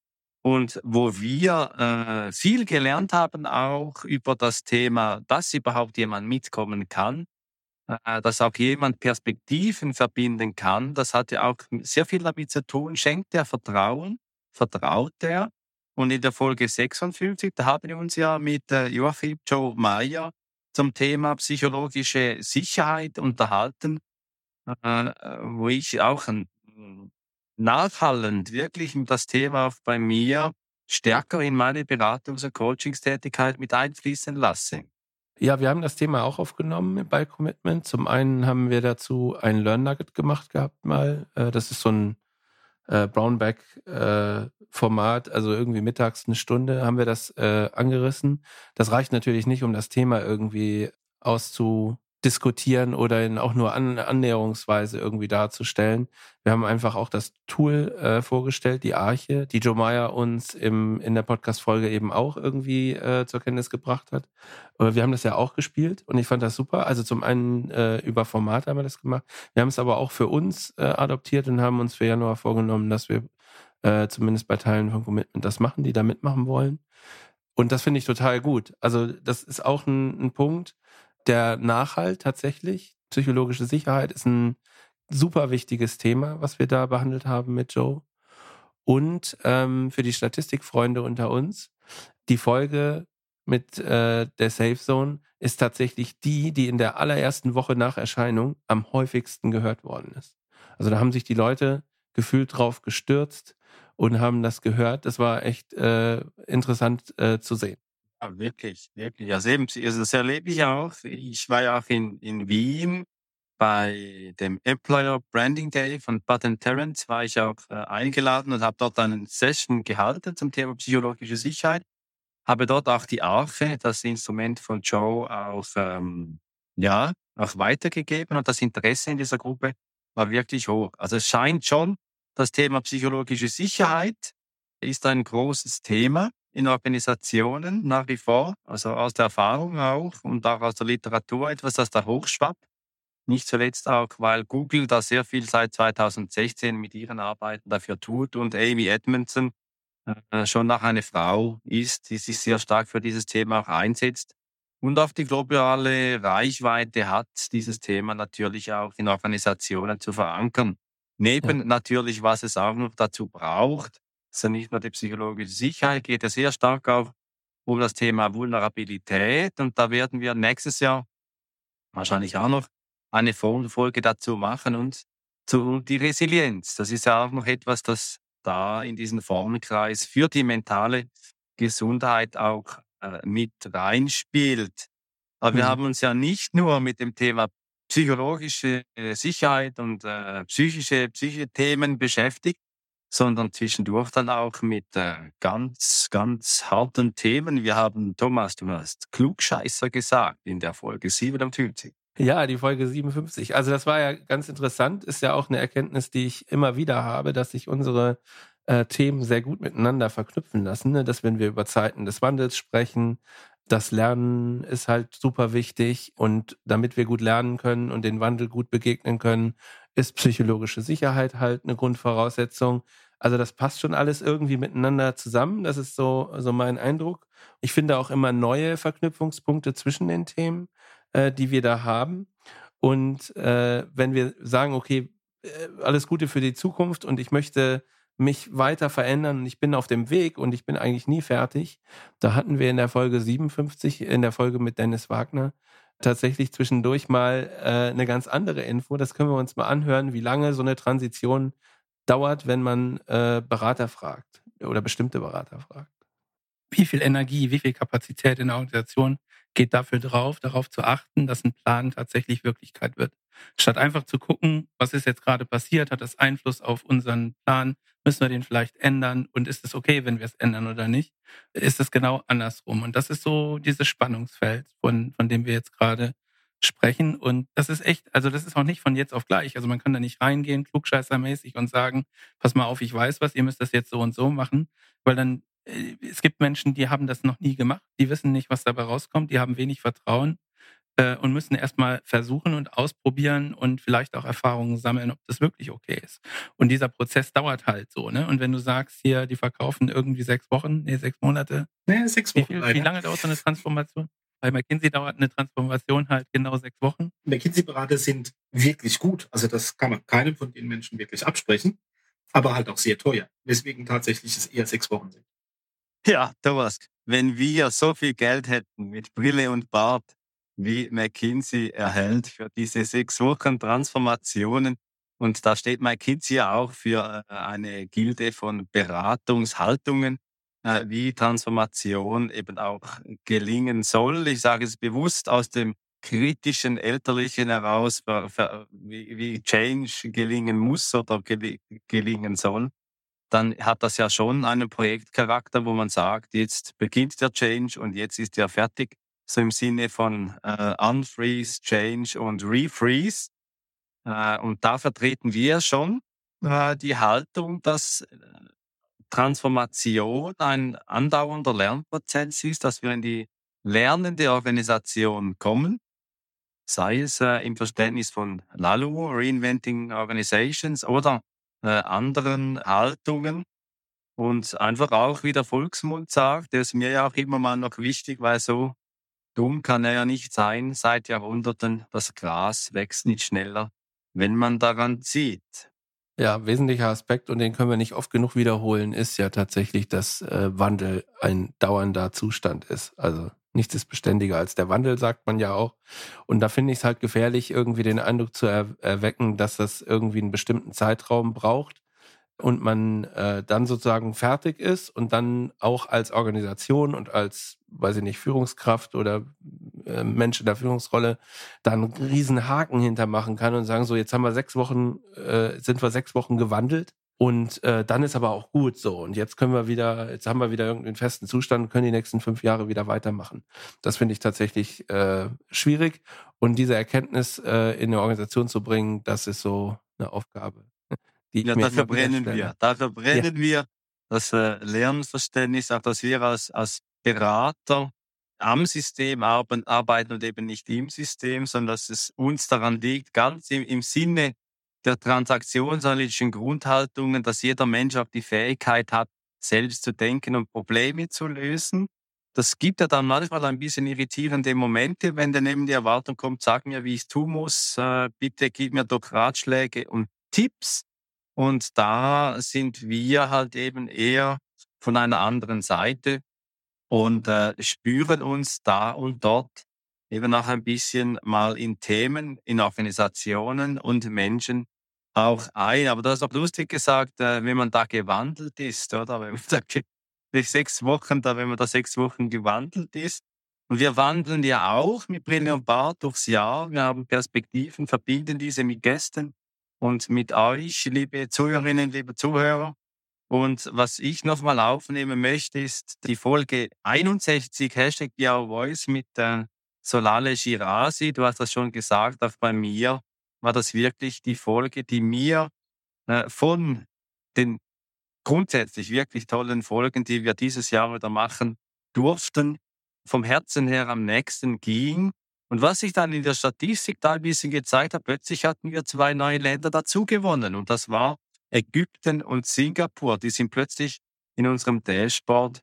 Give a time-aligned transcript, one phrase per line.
[0.43, 6.89] Und wo wir äh, viel gelernt haben, auch über das Thema, dass überhaupt jemand mitkommen
[6.89, 7.27] kann,
[7.89, 10.95] äh, dass auch jemand Perspektiven verbinden kann.
[10.95, 12.97] Das hat ja auch sehr viel damit zu tun.
[12.97, 14.19] Schenkt er Vertrauen?
[14.53, 15.51] Vertraut er?
[15.97, 20.31] Und in der Folge 56, da haben wir uns ja mit äh, Joachim Joe Meyer
[20.75, 23.99] zum Thema psychologische Sicherheit unterhalten,
[24.67, 26.25] äh, wo ich auch
[27.57, 30.53] nachhallend wirklich das Thema bei mir
[30.87, 34.85] stärker in meine Beratungs- und Coachingstätigkeit mit einfließen lasse.
[35.39, 37.87] Ja, wir haben das Thema auch aufgenommen bei Commitment.
[37.87, 41.27] Zum einen haben wir dazu ein Learn Nugget gemacht gehabt mal.
[41.35, 42.17] Äh, das ist so ein
[42.89, 48.45] äh, Brownback-Format, also irgendwie mittags eine Stunde haben wir das angerissen.
[48.75, 54.01] Das reicht natürlich nicht, um das Thema irgendwie auszu diskutieren oder in auch nur an,
[54.01, 56.09] annäherungsweise irgendwie darzustellen.
[56.43, 61.01] Wir haben einfach auch das Tool äh, vorgestellt, die Arche, die Joe Meyer uns im,
[61.03, 64.29] in der Podcast-Folge eben auch irgendwie äh, zur Kenntnis gebracht hat.
[64.77, 66.89] Aber wir haben das ja auch gespielt und ich fand das super.
[66.89, 69.23] Also zum einen äh, über Format haben wir das gemacht.
[69.55, 72.91] Wir haben es aber auch für uns äh, adoptiert und haben uns für Januar vorgenommen,
[72.91, 73.23] dass wir
[73.83, 76.81] äh, zumindest bei Teilen von Commitment das machen, die da mitmachen wollen.
[77.55, 78.75] Und das finde ich total gut.
[78.81, 80.75] Also das ist auch ein, ein Punkt,
[81.27, 84.57] der Nachhalt tatsächlich, psychologische Sicherheit ist ein
[85.09, 88.03] super wichtiges Thema, was wir da behandelt haben mit Joe.
[88.85, 91.71] Und ähm, für die Statistikfreunde unter uns,
[92.29, 93.07] die Folge
[93.45, 98.57] mit äh, der Safe Zone ist tatsächlich die, die in der allerersten Woche nach Erscheinung
[98.67, 100.37] am häufigsten gehört worden ist.
[100.79, 101.85] Also da haben sich die Leute
[102.15, 103.57] gefühlt drauf gestürzt
[103.97, 105.05] und haben das gehört.
[105.07, 107.79] Das war echt äh, interessant äh, zu sehen.
[108.23, 109.33] Ja, wirklich, wirklich.
[109.33, 110.93] Also eben, also das erlebe ich auch.
[111.05, 113.05] Ich war ja auch in, in Wien
[113.59, 118.77] bei dem Employer Branding Day von Button Terrence war ich auch äh, eingeladen und habe
[118.79, 121.83] dort eine Session gehalten zum Thema psychologische Sicherheit.
[122.47, 126.41] Habe dort auch die Arche, das Instrument von Joe, auch, ähm,
[126.77, 129.75] ja, auch weitergegeben und das Interesse in dieser Gruppe
[130.15, 130.93] war wirklich hoch.
[130.99, 131.97] Also es scheint schon,
[132.37, 134.33] das Thema psychologische Sicherheit
[134.81, 140.47] ist ein großes Thema in Organisationen nach wie vor, also aus der Erfahrung auch und
[140.47, 142.65] auch aus der Literatur etwas, das da hochschwappt.
[143.27, 148.37] Nicht zuletzt auch, weil Google da sehr viel seit 2016 mit ihren Arbeiten dafür tut
[148.37, 149.51] und Amy Edmondson
[150.31, 154.35] äh, schon nach einer Frau ist, die sich sehr stark für dieses Thema auch einsetzt
[154.81, 160.79] und auf die globale Reichweite hat, dieses Thema natürlich auch in Organisationen zu verankern.
[161.19, 161.65] Neben ja.
[161.65, 164.01] natürlich, was es auch noch dazu braucht,
[164.37, 167.13] ist ja nicht nur die psychologische Sicherheit, geht ja sehr stark auch
[167.65, 169.59] um das Thema Vulnerabilität.
[169.59, 171.07] Und da werden wir nächstes Jahr
[171.93, 172.69] wahrscheinlich auch noch
[173.11, 175.05] eine Folge dazu machen und
[175.47, 176.75] zu die Resilienz.
[176.75, 181.09] Das ist ja auch noch etwas, das da in diesen Formenkreis für die mentale
[181.57, 184.87] Gesundheit auch äh, mit reinspielt.
[185.41, 185.57] Aber mhm.
[185.57, 187.49] wir haben uns ja nicht nur mit dem Thema
[187.89, 192.61] psychologische äh, Sicherheit und äh, psychische, psychische Themen beschäftigt,
[193.09, 197.65] sondern zwischendurch dann auch mit äh, ganz, ganz harten Themen.
[197.65, 201.95] Wir haben, Thomas, du hast Klugscheißer gesagt in der Folge 57.
[202.19, 203.55] Ja, die Folge 57.
[203.55, 207.05] Also das war ja ganz interessant, ist ja auch eine Erkenntnis, die ich immer wieder
[207.05, 208.19] habe, dass sich unsere
[208.67, 210.93] äh, Themen sehr gut miteinander verknüpfen lassen.
[210.93, 211.05] Ne?
[211.05, 213.19] Dass wenn wir über Zeiten des Wandels sprechen,
[213.69, 218.49] das Lernen ist halt super wichtig und damit wir gut lernen können und den Wandel
[218.49, 219.55] gut begegnen können,
[219.97, 222.83] ist psychologische Sicherheit halt eine Grundvoraussetzung.
[223.19, 225.65] Also das passt schon alles irgendwie miteinander zusammen.
[225.65, 227.27] Das ist so, so mein Eindruck.
[227.61, 230.69] Ich finde auch immer neue Verknüpfungspunkte zwischen den Themen
[231.17, 232.27] äh, die wir da haben.
[232.81, 235.09] Und äh, wenn wir sagen, okay,
[235.43, 235.49] äh,
[235.83, 237.85] alles Gute für die Zukunft und ich möchte
[238.19, 241.81] mich weiter verändern und ich bin auf dem Weg und ich bin eigentlich nie fertig.
[242.19, 245.53] Da hatten wir in der Folge 57, in der Folge mit Dennis Wagner,
[246.01, 248.97] tatsächlich zwischendurch mal äh, eine ganz andere Info.
[248.97, 251.53] Das können wir uns mal anhören, wie lange so eine Transition
[252.07, 255.93] dauert, wenn man äh, Berater fragt oder bestimmte Berater fragt.
[256.71, 259.19] Wie viel Energie, wie viel Kapazität in der Organisation
[259.55, 263.13] geht dafür drauf, darauf zu achten, dass ein Plan tatsächlich Wirklichkeit wird.
[263.59, 267.77] Statt einfach zu gucken, was ist jetzt gerade passiert, hat das Einfluss auf unseren Plan,
[268.07, 271.13] müssen wir den vielleicht ändern und ist es okay, wenn wir es ändern oder nicht,
[271.53, 272.83] ist es genau andersrum.
[272.83, 276.15] Und das ist so dieses Spannungsfeld, von, von dem wir jetzt gerade
[276.65, 277.17] sprechen.
[277.17, 279.57] Und das ist echt, also das ist auch nicht von jetzt auf gleich.
[279.57, 282.07] Also man kann da nicht reingehen, klugscheißermäßig und sagen,
[282.39, 284.69] pass mal auf, ich weiß was, ihr müsst das jetzt so und so machen,
[285.05, 288.51] weil dann äh, es gibt Menschen, die haben das noch nie gemacht, die wissen nicht,
[288.51, 290.39] was dabei rauskommt, die haben wenig Vertrauen
[290.97, 295.71] äh, und müssen erstmal versuchen und ausprobieren und vielleicht auch Erfahrungen sammeln, ob das wirklich
[295.71, 296.21] okay ist.
[296.57, 298.27] Und dieser Prozess dauert halt so, ne?
[298.27, 301.67] Und wenn du sagst, hier, die verkaufen irgendwie sechs Wochen, nee, sechs Monate.
[301.87, 302.49] Nee, sechs Wochen.
[302.49, 304.09] Wie, viel, wie lange dauert so eine Transformation?
[304.41, 307.11] Bei McKinsey dauert eine Transformation halt genau sechs Wochen.
[307.25, 309.29] McKinsey-Berater sind wirklich gut.
[309.31, 311.79] Also das kann man keinem von den Menschen wirklich absprechen,
[312.33, 313.29] aber halt auch sehr teuer.
[313.45, 315.25] Deswegen tatsächlich es eher sechs Wochen sind.
[316.07, 320.16] Ja, Thomas, wenn wir so viel Geld hätten mit Brille und Bart,
[320.57, 324.77] wie McKinsey erhält für diese sechs Wochen Transformationen,
[325.19, 330.19] und da steht McKinsey ja auch für äh, eine Gilde von Beratungshaltungen,
[330.63, 332.81] äh, wie Transformation eben auch
[333.25, 334.29] gelingen soll.
[334.29, 338.03] Ich sage es bewusst aus dem kritischen Elterlichen heraus,
[338.71, 341.21] wie Change gelingen muss oder
[341.89, 342.71] gelingen soll
[343.31, 347.95] dann hat das ja schon einen Projektcharakter, wo man sagt, jetzt beginnt der Change und
[347.95, 348.97] jetzt ist er fertig.
[349.29, 353.29] So im Sinne von äh, Unfreeze, Change und Refreeze.
[354.05, 356.01] Äh, und da vertreten wir schon
[356.45, 358.17] äh, die Haltung, dass äh,
[359.11, 363.29] Transformation ein andauernder Lernprozess ist, dass wir in die
[363.65, 365.79] lernende Organisation kommen,
[366.69, 371.23] sei es äh, im Verständnis von LALU, Reinventing Organizations, oder
[371.63, 373.45] äh, anderen Haltungen.
[374.19, 377.79] Und einfach auch, wie der Volksmund sagt, der ist mir ja auch immer mal noch
[377.79, 378.75] wichtig, weil so
[379.37, 380.75] dumm kann er ja nicht sein.
[380.75, 383.71] Seit Jahrhunderten, das Gras wächst nicht schneller,
[384.15, 385.71] wenn man daran zieht.
[386.19, 390.23] Ja, wesentlicher Aspekt, und den können wir nicht oft genug wiederholen, ist ja tatsächlich, dass
[390.23, 392.99] äh, Wandel ein dauernder Zustand ist.
[392.99, 395.75] Also nichts ist beständiger als der Wandel, sagt man ja auch.
[396.27, 399.83] Und da finde ich es halt gefährlich, irgendwie den Eindruck zu er erwecken, dass das
[399.83, 401.83] irgendwie einen bestimmten Zeitraum braucht
[402.39, 407.97] und man äh, dann sozusagen fertig ist und dann auch als Organisation und als, weiß
[407.97, 409.23] ich nicht, Führungskraft oder
[409.87, 411.19] äh, Mensch in der Führungsrolle
[411.63, 415.59] dann einen riesen Haken hintermachen kann und sagen, so jetzt haben wir sechs Wochen, äh,
[415.61, 418.99] sind wir sechs Wochen gewandelt und äh, dann ist aber auch gut so.
[418.99, 421.91] Und jetzt können wir wieder, jetzt haben wir wieder irgendeinen festen Zustand und können die
[421.91, 423.45] nächsten fünf Jahre wieder weitermachen.
[423.81, 426.03] Das finde ich tatsächlich äh, schwierig.
[426.39, 430.65] Und diese Erkenntnis äh, in eine Organisation zu bringen, das ist so eine Aufgabe.
[431.35, 432.55] Die ja, dafür brennen wir.
[432.59, 433.41] Dafür brennen ja.
[433.41, 433.67] wir
[434.09, 437.91] das äh, Lernverständnis, auch dass wir als, als Berater
[438.39, 443.51] am System arbeiten und eben nicht im System, sondern dass es uns daran liegt, ganz
[443.51, 444.35] im, im Sinne
[444.85, 449.09] der transaktionsanalytischen Grundhaltungen, dass jeder Mensch auch die Fähigkeit hat,
[449.41, 451.87] selbst zu denken und Probleme zu lösen.
[452.35, 456.43] Das gibt ja dann manchmal ein bisschen irritierende Momente, wenn dann eben die Erwartung kommt,
[456.43, 460.83] sag mir, wie ich es tun muss, äh, bitte gib mir doch Ratschläge und Tipps.
[461.37, 464.39] Und da sind wir halt eben eher
[464.81, 466.21] von einer anderen Seite
[466.89, 469.65] und äh, spüren uns da und dort
[470.11, 474.67] eben auch ein bisschen mal in Themen, in Organisationen und Menschen
[475.13, 475.89] auch ein.
[475.89, 479.21] Aber du hast auch lustig gesagt, äh, wenn man da gewandelt ist, oder?
[479.21, 483.23] Wenn man da sechs Wochen, da, wenn man da sechs Wochen gewandelt ist.
[483.69, 486.71] Und wir wandeln ja auch mit Brille und Bart durchs Jahr.
[486.71, 489.35] Wir haben Perspektiven, verbinden diese mit Gästen
[489.79, 492.75] und mit euch, liebe Zuhörerinnen, liebe Zuhörer.
[493.29, 499.45] Und was ich nochmal aufnehmen möchte, ist die Folge 61, Hashtag Your Voice mit äh,
[499.83, 503.01] Solale Girasi, du hast das schon gesagt, auch bei mir
[503.41, 505.49] war das wirklich die Folge, die mir
[506.09, 506.87] äh, von
[507.37, 507.59] den
[508.25, 511.57] grundsätzlich wirklich tollen Folgen, die wir dieses Jahr wieder machen
[511.93, 512.59] durften,
[513.07, 515.13] vom Herzen her am nächsten ging.
[515.49, 518.85] Und was sich dann in der Statistik da ein bisschen gezeigt hat, plötzlich hatten wir
[518.85, 520.55] zwei neue Länder dazu gewonnen.
[520.55, 521.19] Und das war
[521.51, 523.19] Ägypten und Singapur.
[523.19, 523.99] Die sind plötzlich
[524.37, 525.61] in unserem Dashboard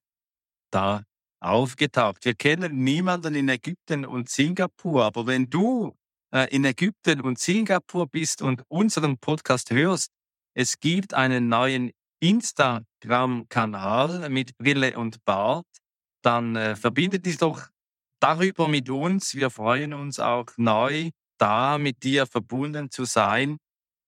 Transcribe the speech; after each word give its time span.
da 0.72 1.04
aufgetaucht. 1.42 2.26
Wir 2.26 2.36
kennen 2.36 2.84
niemanden 2.84 3.36
in 3.36 3.50
Ägypten 3.50 4.06
und 4.06 4.30
Singapur, 4.30 5.04
aber 5.04 5.28
wenn 5.28 5.50
du 5.50 5.94
äh, 6.34 6.48
in 6.56 6.64
Ägypten 6.66 7.22
und 7.22 7.38
Singapur 7.38 8.08
bist 8.08 8.42
und 8.42 8.64
unseren 8.70 9.18
Podcast 9.18 9.72
hörst, 9.72 10.12
es 10.56 10.80
gibt 10.80 11.14
einen 11.14 11.50
neuen 11.50 11.92
Instagram-Kanal 12.22 14.30
mit 14.30 14.58
Brille 14.58 14.98
und 14.98 15.26
Bart, 15.26 15.68
dann 16.24 16.56
äh, 16.56 16.78
verbinde 16.78 17.20
dich 17.20 17.38
doch 17.38 17.68
darüber 18.24 18.70
mit 18.70 18.90
uns. 18.90 19.36
Wir 19.36 19.50
freuen 19.50 19.94
uns 19.94 20.20
auch 20.20 20.46
neu, 20.56 21.10
da 21.38 21.78
mit 21.78 22.04
dir 22.04 22.26
verbunden 22.26 22.90
zu 22.90 23.04
sein. 23.04 23.58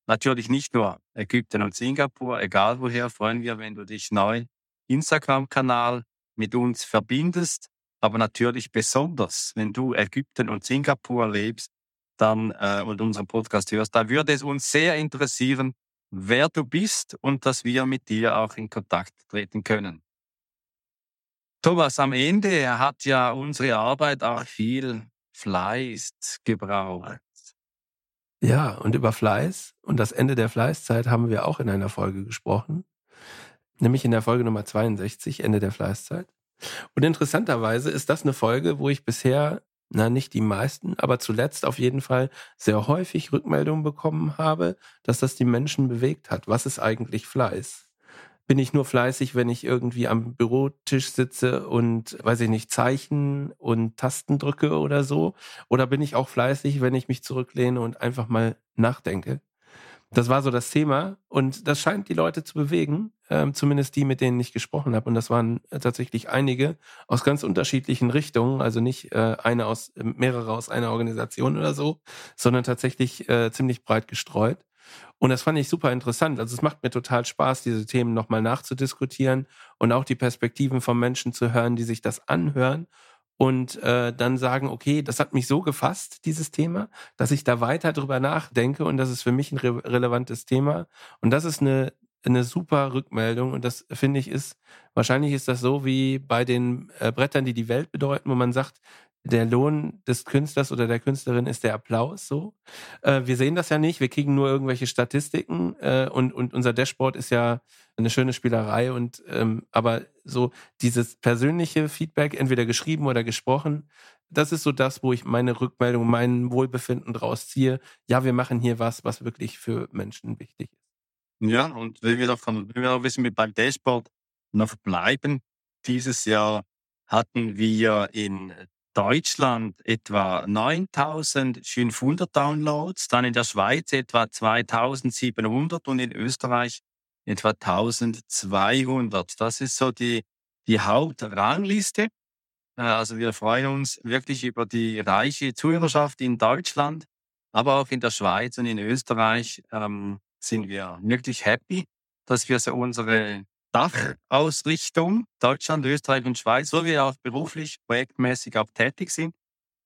Natürlich 0.07 0.47
nicht 0.47 0.73
nur 0.73 0.99
Ägypten 1.13 1.61
und 1.61 1.75
Singapur, 1.75 2.41
egal 2.41 2.79
woher, 2.79 3.09
freuen 3.09 3.41
wir, 3.41 3.57
wenn 3.57 3.75
du 3.75 3.83
dich 3.83 4.11
neu 4.11 4.45
Instagram-Kanal 4.87 6.03
mit 6.37 6.55
uns 6.55 6.85
verbindest. 6.85 7.67
Aber 7.99 8.17
natürlich 8.17 8.71
besonders, 8.71 9.51
wenn 9.55 9.73
du 9.73 9.93
Ägypten 9.93 10.47
und 10.47 10.63
Singapur 10.63 11.27
lebst, 11.27 11.71
dann 12.17 12.51
äh, 12.51 12.83
und 12.85 13.01
unseren 13.01 13.27
Podcast 13.27 13.71
hörst, 13.73 13.95
da 13.95 14.07
würde 14.07 14.31
es 14.31 14.43
uns 14.43 14.71
sehr 14.71 14.95
interessieren, 14.95 15.73
wer 16.11 16.47
du 16.47 16.63
bist 16.63 17.17
und 17.19 17.45
dass 17.45 17.65
wir 17.65 17.85
mit 17.85 18.07
dir 18.07 18.37
auch 18.37 18.55
in 18.55 18.69
Kontakt 18.69 19.13
treten 19.27 19.63
können. 19.63 20.04
Thomas, 21.65 21.97
am 21.97 22.13
Ende 22.13 22.77
hat 22.77 23.05
ja 23.05 23.31
unsere 23.31 23.75
Arbeit 23.75 24.23
auch 24.23 24.43
viel 24.43 25.01
Fleiß 25.35 26.11
gebraucht. 26.43 27.17
Ja, 28.39 28.75
und 28.75 28.93
über 28.93 29.11
Fleiß 29.11 29.73
und 29.81 29.97
das 29.97 30.11
Ende 30.11 30.35
der 30.35 30.47
Fleißzeit 30.47 31.07
haben 31.07 31.29
wir 31.29 31.47
auch 31.47 31.59
in 31.59 31.67
einer 31.67 31.89
Folge 31.89 32.23
gesprochen, 32.23 32.85
nämlich 33.79 34.05
in 34.05 34.11
der 34.11 34.21
Folge 34.21 34.43
Nummer 34.43 34.63
62, 34.63 35.43
Ende 35.43 35.59
der 35.59 35.71
Fleißzeit. 35.71 36.27
Und 36.93 37.03
interessanterweise 37.03 37.89
ist 37.89 38.11
das 38.11 38.21
eine 38.21 38.33
Folge, 38.33 38.77
wo 38.77 38.89
ich 38.89 39.03
bisher 39.03 39.63
na, 39.89 40.11
nicht 40.11 40.35
die 40.35 40.41
meisten, 40.41 40.93
aber 40.99 41.17
zuletzt 41.17 41.65
auf 41.65 41.79
jeden 41.79 42.01
Fall 42.01 42.29
sehr 42.57 42.85
häufig 42.85 43.33
Rückmeldungen 43.33 43.83
bekommen 43.83 44.37
habe, 44.37 44.77
dass 45.01 45.17
das 45.17 45.33
die 45.33 45.45
Menschen 45.45 45.87
bewegt 45.87 46.29
hat. 46.29 46.47
Was 46.47 46.67
ist 46.67 46.77
eigentlich 46.77 47.25
Fleiß? 47.25 47.84
Bin 48.47 48.59
ich 48.59 48.73
nur 48.73 48.85
fleißig, 48.85 49.33
wenn 49.33 49.49
ich 49.49 49.63
irgendwie 49.63 50.07
am 50.07 50.35
Bürotisch 50.35 51.11
sitze 51.11 51.67
und, 51.67 52.15
weiß 52.23 52.41
ich 52.41 52.49
nicht, 52.49 52.69
Zeichen 52.71 53.51
und 53.57 53.97
Tasten 53.97 54.37
drücke 54.37 54.77
oder 54.77 55.03
so? 55.03 55.33
Oder 55.67 55.87
bin 55.87 55.99
ich 56.01 56.13
auch 56.13 56.29
fleißig, 56.29 56.79
wenn 56.79 56.93
ich 56.93 57.07
mich 57.07 57.23
zurücklehne 57.23 57.81
und 57.81 58.01
einfach 58.01 58.27
mal 58.27 58.55
nachdenke? 58.75 59.41
Das 60.11 60.29
war 60.29 60.41
so 60.43 60.51
das 60.51 60.69
Thema 60.71 61.17
und 61.29 61.67
das 61.67 61.79
scheint 61.81 62.09
die 62.09 62.13
Leute 62.13 62.43
zu 62.43 62.55
bewegen, 62.55 63.11
ähm, 63.29 63.53
zumindest 63.53 63.95
die, 63.95 64.05
mit 64.05 64.21
denen 64.21 64.39
ich 64.39 64.53
gesprochen 64.53 64.95
habe. 64.95 65.09
Und 65.09 65.15
das 65.15 65.29
waren 65.29 65.61
äh, 65.71 65.79
tatsächlich 65.79 66.29
einige 66.29 66.77
aus 67.07 67.23
ganz 67.23 67.43
unterschiedlichen 67.43 68.11
Richtungen, 68.11 68.61
also 68.61 68.79
nicht 68.81 69.11
äh, 69.13 69.37
eine 69.43 69.65
aus, 69.67 69.89
äh, 69.89 70.03
mehrere 70.03 70.53
aus 70.53 70.69
einer 70.69 70.91
Organisation 70.91 71.57
oder 71.57 71.73
so, 71.73 72.01
sondern 72.37 72.63
tatsächlich 72.63 73.29
äh, 73.29 73.51
ziemlich 73.51 73.83
breit 73.85 74.07
gestreut. 74.07 74.59
Und 75.19 75.29
das 75.29 75.41
fand 75.41 75.57
ich 75.57 75.69
super 75.69 75.91
interessant. 75.91 76.39
Also 76.39 76.55
es 76.55 76.61
macht 76.61 76.83
mir 76.83 76.89
total 76.89 77.25
Spaß, 77.25 77.63
diese 77.63 77.85
Themen 77.85 78.13
nochmal 78.13 78.41
nachzudiskutieren 78.41 79.47
und 79.77 79.91
auch 79.91 80.03
die 80.03 80.15
Perspektiven 80.15 80.81
von 80.81 80.99
Menschen 80.99 81.33
zu 81.33 81.53
hören, 81.53 81.75
die 81.75 81.83
sich 81.83 82.01
das 82.01 82.27
anhören 82.27 82.87
und 83.37 83.81
äh, 83.83 84.13
dann 84.13 84.37
sagen, 84.37 84.69
okay, 84.69 85.01
das 85.01 85.19
hat 85.19 85.33
mich 85.33 85.47
so 85.47 85.61
gefasst, 85.61 86.25
dieses 86.25 86.51
Thema, 86.51 86.89
dass 87.17 87.31
ich 87.31 87.43
da 87.43 87.59
weiter 87.59 87.93
drüber 87.93 88.19
nachdenke 88.19 88.85
und 88.85 88.97
das 88.97 89.09
ist 89.09 89.23
für 89.23 89.31
mich 89.31 89.51
ein 89.51 89.57
re 89.57 89.83
relevantes 89.83 90.45
Thema. 90.45 90.87
Und 91.21 91.31
das 91.31 91.43
ist 91.45 91.61
eine, 91.61 91.93
eine 92.25 92.43
super 92.43 92.93
Rückmeldung 92.93 93.53
und 93.53 93.65
das 93.65 93.85
finde 93.91 94.19
ich 94.19 94.29
ist, 94.29 94.57
wahrscheinlich 94.93 95.33
ist 95.33 95.47
das 95.47 95.59
so 95.59 95.85
wie 95.85 96.19
bei 96.19 96.45
den 96.45 96.91
äh, 96.99 97.11
Brettern, 97.11 97.45
die 97.45 97.53
die 97.53 97.67
Welt 97.67 97.91
bedeuten, 97.91 98.29
wo 98.29 98.35
man 98.35 98.53
sagt, 98.53 98.79
der 99.25 99.45
Lohn 99.45 100.01
des 100.07 100.23
Künstlers 100.23 100.71
oder 100.71 100.87
der 100.87 100.99
Künstlerin 100.99 101.47
ist 101.47 101.63
der 101.63 101.73
Applaus 101.73 102.27
so. 102.27 102.53
Äh, 103.01 103.23
wir 103.25 103.35
sehen 103.37 103.55
das 103.55 103.69
ja 103.69 103.77
nicht, 103.79 103.99
wir 103.99 104.07
kriegen 104.07 104.35
nur 104.35 104.47
irgendwelche 104.47 104.87
Statistiken 104.87 105.75
äh, 105.79 106.07
und, 106.11 106.31
und 106.31 106.53
unser 106.53 106.73
Dashboard 106.73 107.15
ist 107.15 107.31
ja 107.31 107.61
eine 107.97 108.09
schöne 108.09 108.33
Spielerei 108.33 108.91
und 108.91 109.23
ähm, 109.27 109.65
aber 109.71 110.05
so 110.23 110.51
dieses 110.81 111.15
persönliche 111.15 111.89
Feedback, 111.89 112.39
entweder 112.39 112.65
geschrieben 112.65 113.07
oder 113.07 113.23
gesprochen, 113.23 113.89
das 114.29 114.51
ist 114.51 114.63
so 114.63 114.71
das, 114.71 115.01
wo 115.01 115.11
ich 115.11 115.25
meine 115.25 115.59
Rückmeldung, 115.59 116.07
mein 116.07 116.51
Wohlbefinden 116.51 117.13
draus 117.13 117.47
ziehe. 117.47 117.79
Ja, 118.07 118.23
wir 118.23 118.33
machen 118.33 118.59
hier 118.59 118.79
was, 118.79 119.03
was 119.03 119.23
wirklich 119.23 119.57
für 119.57 119.87
Menschen 119.91 120.39
wichtig 120.39 120.71
ist. 120.71 121.51
Ja, 121.51 121.67
und 121.67 122.01
wenn 122.01 122.17
wir 122.17 122.27
noch, 122.27 122.45
wenn 122.45 122.75
wir 122.75 122.97
noch 122.97 123.03
ein 123.03 123.33
beim 123.33 123.53
Dashboard 123.53 124.09
noch 124.51 124.75
bleiben, 124.75 125.41
dieses 125.85 126.25
Jahr 126.25 126.63
hatten 127.07 127.57
wir 127.57 128.09
in 128.13 128.53
Deutschland 128.95 129.85
etwa 129.85 130.45
9500 130.47 132.33
Downloads, 132.35 133.07
dann 133.09 133.25
in 133.25 133.33
der 133.33 133.43
Schweiz 133.43 133.91
etwa 133.93 134.31
2700 134.31 135.87
und 135.87 135.99
in 135.99 136.13
Österreich 136.13 136.79
etwa 137.25 137.49
1200. 137.49 139.39
Das 139.39 139.59
ist 139.61 139.75
so 139.75 139.91
die, 139.91 140.23
die 140.67 140.79
Hauptrangliste. 140.79 142.07
Äh, 142.77 142.81
also 142.81 143.17
wir 143.17 143.33
freuen 143.33 143.67
uns 143.67 143.99
wirklich 144.03 144.43
über 144.45 144.65
die 144.65 145.01
reiche 145.01 145.53
Zuhörerschaft 145.53 146.21
in 146.21 146.37
Deutschland, 146.37 147.05
aber 147.51 147.75
auch 147.75 147.89
in 147.89 147.99
der 147.99 148.11
Schweiz 148.11 148.57
und 148.57 148.65
in 148.65 148.79
Österreich 148.79 149.61
ähm, 149.71 150.19
sind 150.39 150.69
wir 150.69 150.99
wirklich 151.01 151.45
happy, 151.45 151.85
dass 152.25 152.47
wir 152.47 152.59
so 152.59 152.73
unsere 152.73 153.45
Dachausrichtung, 153.75 155.25
Deutschland, 155.41 155.85
Österreich 155.85 156.23
und 156.25 156.37
Schweiz, 156.37 156.71
wo 156.71 156.85
wir 156.85 157.03
auch 157.03 157.15
beruflich, 157.21 157.75
projektmäßig 157.85 158.57
auch 158.57 158.69
tätig 158.73 159.09
sind 159.09 159.35